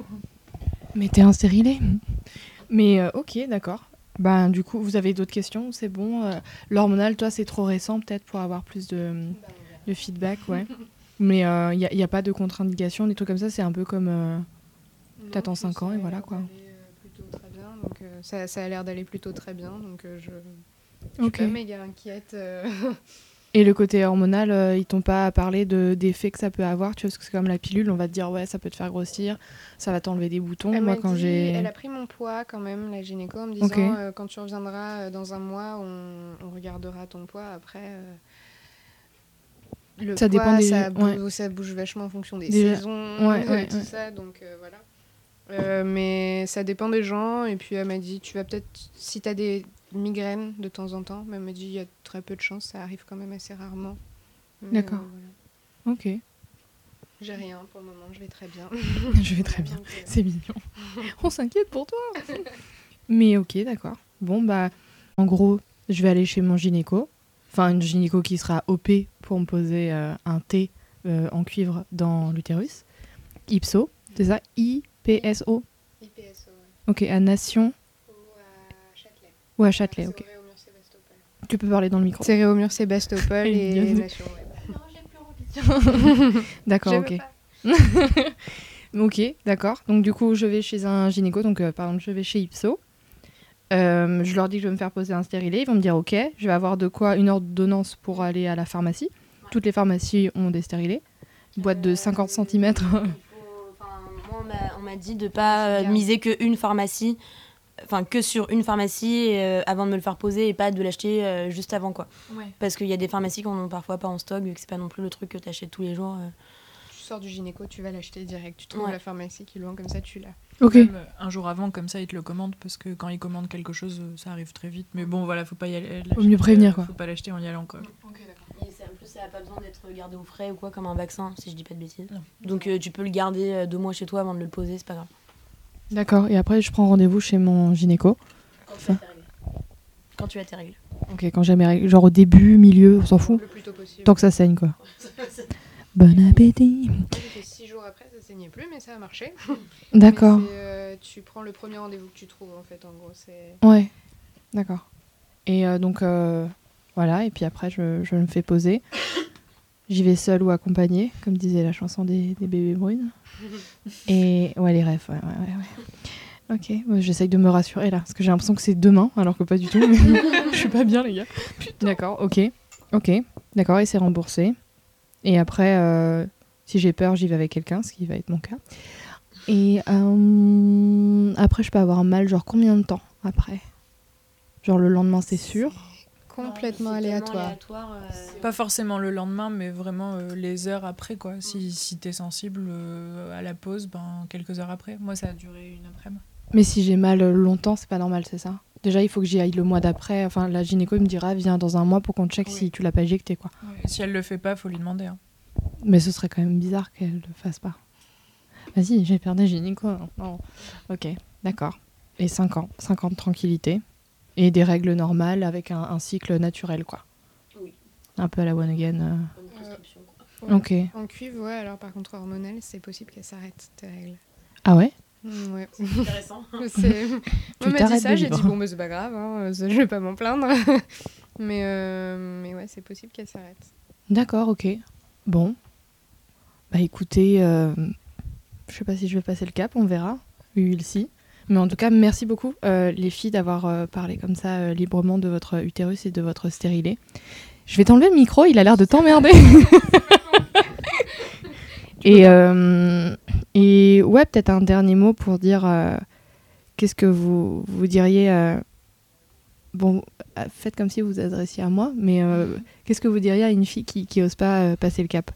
[0.95, 1.79] Mais t'es un stérilet.
[2.69, 3.85] Mais euh, ok, d'accord.
[4.19, 6.25] Ben du coup, vous avez d'autres questions C'est bon.
[6.25, 6.35] euh,
[6.69, 9.15] L'hormonal, toi, c'est trop récent peut-être pour avoir plus de,
[9.87, 10.67] de feedback, ouais.
[11.19, 11.41] Mais
[11.75, 13.51] il n'y a pas de contre-indication, des trucs comme ça.
[13.51, 14.43] C'est un peu comme.
[15.39, 16.39] Non, cinq ça ans et voilà, quoi.
[16.39, 20.05] euh, plutôt très bien, donc, euh, ça, ça a l'air d'aller plutôt très bien, donc
[20.05, 20.31] euh, je,
[21.19, 22.37] je suis pas méga inquiète.
[23.53, 26.95] Et le côté hormonal, euh, ils t'ont pas parlé de d'effets que ça peut avoir,
[26.95, 28.71] tu vois, parce que c'est comme la pilule, on va te dire ouais, ça peut
[28.71, 29.39] te faire grossir,
[29.77, 30.73] ça va t'enlever des boutons.
[30.73, 31.49] Elle Moi, quand j'ai.
[31.49, 33.67] Elle a pris mon poids quand même, la gynéco, en me disant
[33.97, 37.49] euh, quand tu reviendras dans un mois, on, on regardera ton poids.
[37.49, 38.15] Après, euh,
[39.99, 41.31] le Ça poids, dépend des- ça, bouge, ouais.
[41.31, 44.13] ça bouge vachement en fonction des saisons, ouais, ouais, tout ça.
[44.13, 44.77] Donc voilà.
[45.51, 47.45] Euh, mais ça dépend des gens.
[47.45, 50.93] Et puis elle m'a dit tu vas peut-être, si tu as des migraines de temps
[50.93, 53.05] en temps, mais elle m'a dit il y a très peu de chances, ça arrive
[53.09, 53.97] quand même assez rarement.
[54.63, 55.01] D'accord.
[55.01, 55.03] euh,
[55.85, 55.97] voilà.
[55.97, 56.09] Ok,
[57.23, 58.69] J'ai rien pour le moment, je vais très bien.
[59.23, 59.77] je vais très bien.
[59.77, 60.55] Euh, C'est mignon.
[61.23, 61.99] On s'inquiète pour toi.
[63.09, 63.97] Mais ok, d'accord.
[64.21, 64.71] Bon, bah,
[65.17, 67.09] en gros, je vais aller chez mon gynéco.
[67.53, 68.91] Enfin, une gynéco qui sera OP
[69.23, 70.71] pour me poser euh, un T
[71.07, 72.85] euh, en cuivre dans l'utérus.
[73.49, 74.41] IPSO, c'est ça?
[75.17, 75.63] I-P-S-O
[76.03, 76.89] IPSO, ouais.
[76.89, 77.73] Ok, à Nation
[79.59, 80.25] Ou à Châtelet, ok.
[81.49, 82.23] Tu peux parler dans le micro.
[82.23, 83.95] C'est Réaumur, Sébastopol et Bien.
[83.95, 84.25] Nation.
[84.27, 84.47] ouais.
[86.67, 87.11] D'accord, ok.
[87.65, 88.31] veux pas.
[88.99, 89.81] Ok, d'accord.
[89.87, 91.43] Donc du coup, je vais chez un gynéco.
[91.43, 92.81] Donc euh, par exemple, je vais chez Ipso.
[93.73, 95.63] Euh, je leur dis que je vais me faire poser un stérilet.
[95.63, 96.13] Ils vont me dire ok.
[96.37, 99.09] Je vais avoir de quoi une ordonnance pour aller à la pharmacie.
[99.53, 101.03] Toutes les pharmacies ont des stérilets.
[101.57, 102.47] Boîte de 50 cm.
[102.65, 103.05] Il faut- enfin,
[104.29, 104.40] moi,
[104.79, 107.17] on m'a- dit de pas euh, miser que une pharmacie,
[107.85, 110.83] enfin que sur une pharmacie euh, avant de me le faire poser et pas de
[110.83, 112.07] l'acheter euh, juste avant quoi.
[112.35, 112.45] Ouais.
[112.59, 114.61] Parce qu'il y a des pharmacies qui en ont parfois pas en stock vu que
[114.61, 116.17] c'est pas non plus le truc que tu achètes tous les jours.
[116.21, 116.29] euh.
[116.91, 118.57] Tu sors du gynéco, tu vas l'acheter direct.
[118.61, 118.93] Tu trouves Ouais.
[118.93, 120.29] la pharmacie qui est loin, comme ça tu l'as.
[120.61, 120.75] ok.
[120.77, 123.19] Même, euh, un jour avant, comme ça, ils te le commandent parce que quand ils
[123.19, 124.87] commandent quelque chose, ça arrive très vite.
[124.95, 126.03] Mais bon, voilà, faut pas y aller.
[126.15, 126.85] Faut mieux prévenir, quoi.
[126.85, 127.81] Faut pas l'acheter en y allant, quoi.
[128.63, 131.33] En plus, ça n'a pas besoin d'être gardé au frais ou quoi comme un vaccin,
[131.39, 132.07] si je dis pas de bêtises.
[132.11, 132.23] Non.
[132.43, 134.79] Donc euh, tu peux le garder euh, deux mois chez toi avant de le poser,
[134.79, 135.07] c'est pas grave.
[135.91, 136.29] D'accord.
[136.29, 138.17] Et après, je prends rendez-vous chez mon gynéco.
[138.67, 139.23] Quand tu as tes règles.
[140.17, 140.75] Quand tu as tes règles.
[141.13, 141.89] Ok, quand j'ai mes règles.
[141.89, 143.41] Genre au début, milieu, on s'en fout.
[143.41, 144.05] Le plus tôt possible.
[144.05, 144.75] Tant que ça saigne, quoi.
[145.97, 146.89] Bon appétit.
[147.43, 149.35] Six jours après, ça saignait plus, mais ça a marché.
[149.93, 150.39] D'accord.
[150.49, 153.11] euh, tu prends le premier rendez-vous que tu trouves, en fait, en gros.
[153.13, 153.57] C'est...
[153.65, 153.91] Ouais,
[154.55, 154.89] d'accord.
[155.47, 156.47] Et euh, donc, euh,
[156.97, 158.83] voilà, et puis après, je, je me fais poser.
[159.89, 163.11] J'y vais seule ou accompagnée, comme disait la chanson des, des bébés brunes.
[164.07, 166.55] Et ouais, les rêves, ouais, ouais, ouais.
[166.55, 169.45] Ok, j'essaye de me rassurer là, parce que j'ai l'impression que c'est demain, alors que
[169.45, 169.81] pas du tout.
[170.53, 171.27] je suis pas bien, les gars.
[171.81, 172.41] D'accord, ok,
[172.93, 173.11] ok,
[173.57, 174.55] d'accord, et c'est remboursé.
[175.23, 176.25] Et après, euh,
[176.67, 178.57] si j'ai peur, j'y vais avec quelqu'un, ce qui va être mon cas.
[179.49, 183.61] Et euh, après, je peux avoir mal, genre combien de temps après?
[184.63, 185.73] Genre le lendemain, c'est sûr?
[186.47, 187.45] Complètement aléatoire.
[187.47, 191.35] aléatoire, euh, Pas forcément le lendemain, mais vraiment euh, les heures après, quoi.
[191.41, 194.97] Si, si t'es sensible euh, à la pause, ben quelques heures après.
[195.01, 196.21] Moi, ça a duré une après-midi.
[196.53, 198.61] Mais si j'ai mal longtemps, c'est pas normal, c'est ça?
[198.83, 200.25] Déjà, il faut que j'y aille le mois d'après.
[200.25, 202.53] Enfin, la gynéco me dira, viens dans un mois pour qu'on check Oui.
[202.55, 203.51] si tu l'as pas éjecté, quoi.
[203.85, 205.07] Si elle le fait pas, faut lui demander.
[205.07, 205.19] hein.
[205.85, 207.75] Mais ce serait quand même bizarre qu'elle le fasse pas.
[208.77, 209.89] Vas-y, j'ai perdu gynéco.
[209.89, 210.09] hein.
[210.19, 210.39] Non.
[210.89, 211.09] Ok,
[211.45, 211.79] d'accord.
[212.19, 212.69] Et 5 ans.
[212.79, 213.81] 5 ans de tranquillité.
[214.43, 217.05] Et des règles normales avec un, un cycle naturel, quoi.
[217.61, 217.75] Oui.
[218.17, 219.01] Un peu à la one again.
[219.01, 220.47] euh.
[220.49, 220.55] Ouais.
[220.55, 220.73] Ok.
[220.95, 224.17] En cuivre, ouais, alors par contre, hormonal, c'est possible qu'elle s'arrête, tes règles.
[224.65, 224.93] Ah ouais?
[225.25, 225.69] Mm, ouais.
[225.79, 226.43] Intéressant.
[226.69, 227.21] C'est- Moi,
[227.61, 229.87] Tu on m'a dit ça, j'ai dit, bon, mais c'est pas grave, hein, je vais
[229.87, 230.47] pas m'en plaindre.
[231.39, 233.59] mais, euh, mais ouais, c'est possible qu'elle s'arrête.
[234.09, 234.67] D'accord, ok.
[235.27, 235.55] Bon.
[236.73, 237.75] Bah écoutez, euh,
[238.69, 240.17] je sais pas si je vais passer le cap, on verra.
[240.57, 241.11] Oui, oui, si.
[241.51, 244.73] Mais en tout cas, merci beaucoup euh, les filles d'avoir euh, parlé comme ça euh,
[244.73, 246.97] librement de votre utérus et de votre stérilet.
[247.67, 249.33] Je vais t'enlever le micro, il a l'air de t'emmerder.
[252.05, 252.23] et,
[253.55, 255.69] et ouais, peut-être un dernier mot pour dire
[256.77, 258.57] qu'est-ce que vous, vous diriez.
[259.73, 260.03] bon,
[260.53, 262.25] faites comme si vous vous adressiez à moi, mais
[262.85, 265.31] Qu'est-ce que vous diriez à une fille qui, qui ose pas passer le cap?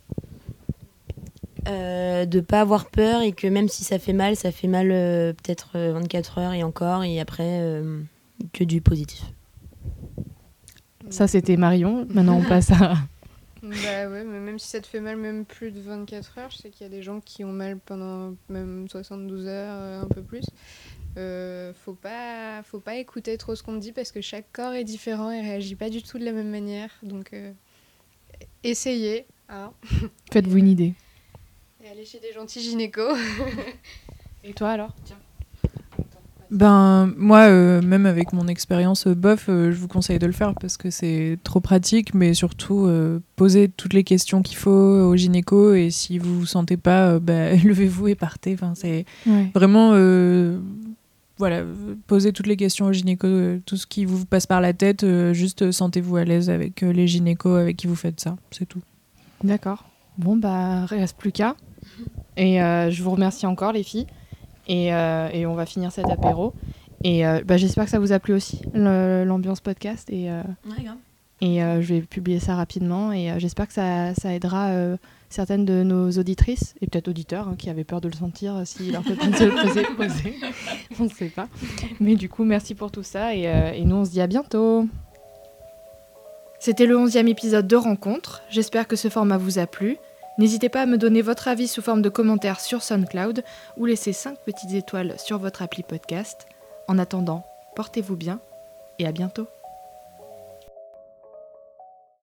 [1.67, 4.91] Euh, de pas avoir peur et que même si ça fait mal, ça fait mal
[4.91, 8.03] euh, peut-être euh, 24 heures et encore et après euh,
[8.53, 9.23] que du positif.
[11.11, 12.07] Ça, c'était Marion.
[12.11, 12.95] Maintenant, on passe à.
[13.62, 16.59] Bah ouais, mais même si ça te fait mal, même plus de 24 heures, je
[16.59, 20.07] sais qu'il y a des gens qui ont mal pendant même 72 heures, euh, un
[20.09, 20.45] peu plus.
[21.17, 24.75] Euh, faut pas, faut pas écouter trop ce qu'on te dit parce que chaque corps
[24.75, 26.91] est différent et réagit pas du tout de la même manière.
[27.03, 27.53] Donc, euh,
[28.65, 29.73] essayez, hein,
[30.31, 30.95] Faites-vous une idée.
[31.85, 33.18] Et allez chez des gentils gynécos.
[34.45, 34.95] Et toi alors?
[36.51, 40.32] Ben, moi, euh, même avec mon expérience euh, bof, euh, je vous conseille de le
[40.32, 44.70] faire parce que c'est trop pratique, mais surtout, euh, posez toutes les questions qu'il faut
[44.70, 48.55] au gynéco et si vous vous sentez pas, euh, bah, levez-vous et partez.
[48.55, 49.51] Enfin, c'est ouais.
[49.55, 50.59] vraiment, euh,
[51.39, 51.64] voilà,
[52.07, 55.03] posez toutes les questions au gynéco, euh, tout ce qui vous passe par la tête,
[55.05, 58.66] euh, juste sentez-vous à l'aise avec euh, les gynécos avec qui vous faites ça, c'est
[58.66, 58.82] tout.
[59.43, 59.85] D'accord.
[60.16, 61.57] Bon, bah, reste plus qu'à.
[62.36, 64.07] Et euh, je vous remercie encore, les filles.
[64.66, 66.55] Et, euh, et on va finir cet apéro.
[67.03, 70.09] Et euh, bah, j'espère que ça vous a plu aussi, l'ambiance podcast.
[70.11, 70.42] Et, euh,
[71.40, 73.12] et euh, je vais publier ça rapidement.
[73.12, 74.97] Et euh, j'espère que ça, ça aidera euh,
[75.28, 78.90] certaines de nos auditrices, et peut-être auditeurs, hein, qui avaient peur de le sentir si
[78.90, 80.34] leur copine se le faisait poser.
[81.01, 81.49] on ne sait pas.
[82.01, 83.34] Mais du coup, merci pour tout ça.
[83.34, 84.86] Et, euh, et nous, on se dit à bientôt.
[86.61, 88.42] C'était le 11e épisode de Rencontre.
[88.49, 89.99] J'espère que ce format vous a plu.
[90.39, 93.45] N'hésitez pas à me donner votre avis sous forme de commentaires sur SoundCloud
[93.76, 96.47] ou laisser 5 petites étoiles sur votre appli podcast.
[96.89, 98.41] En attendant, portez-vous bien
[98.99, 99.47] et à bientôt.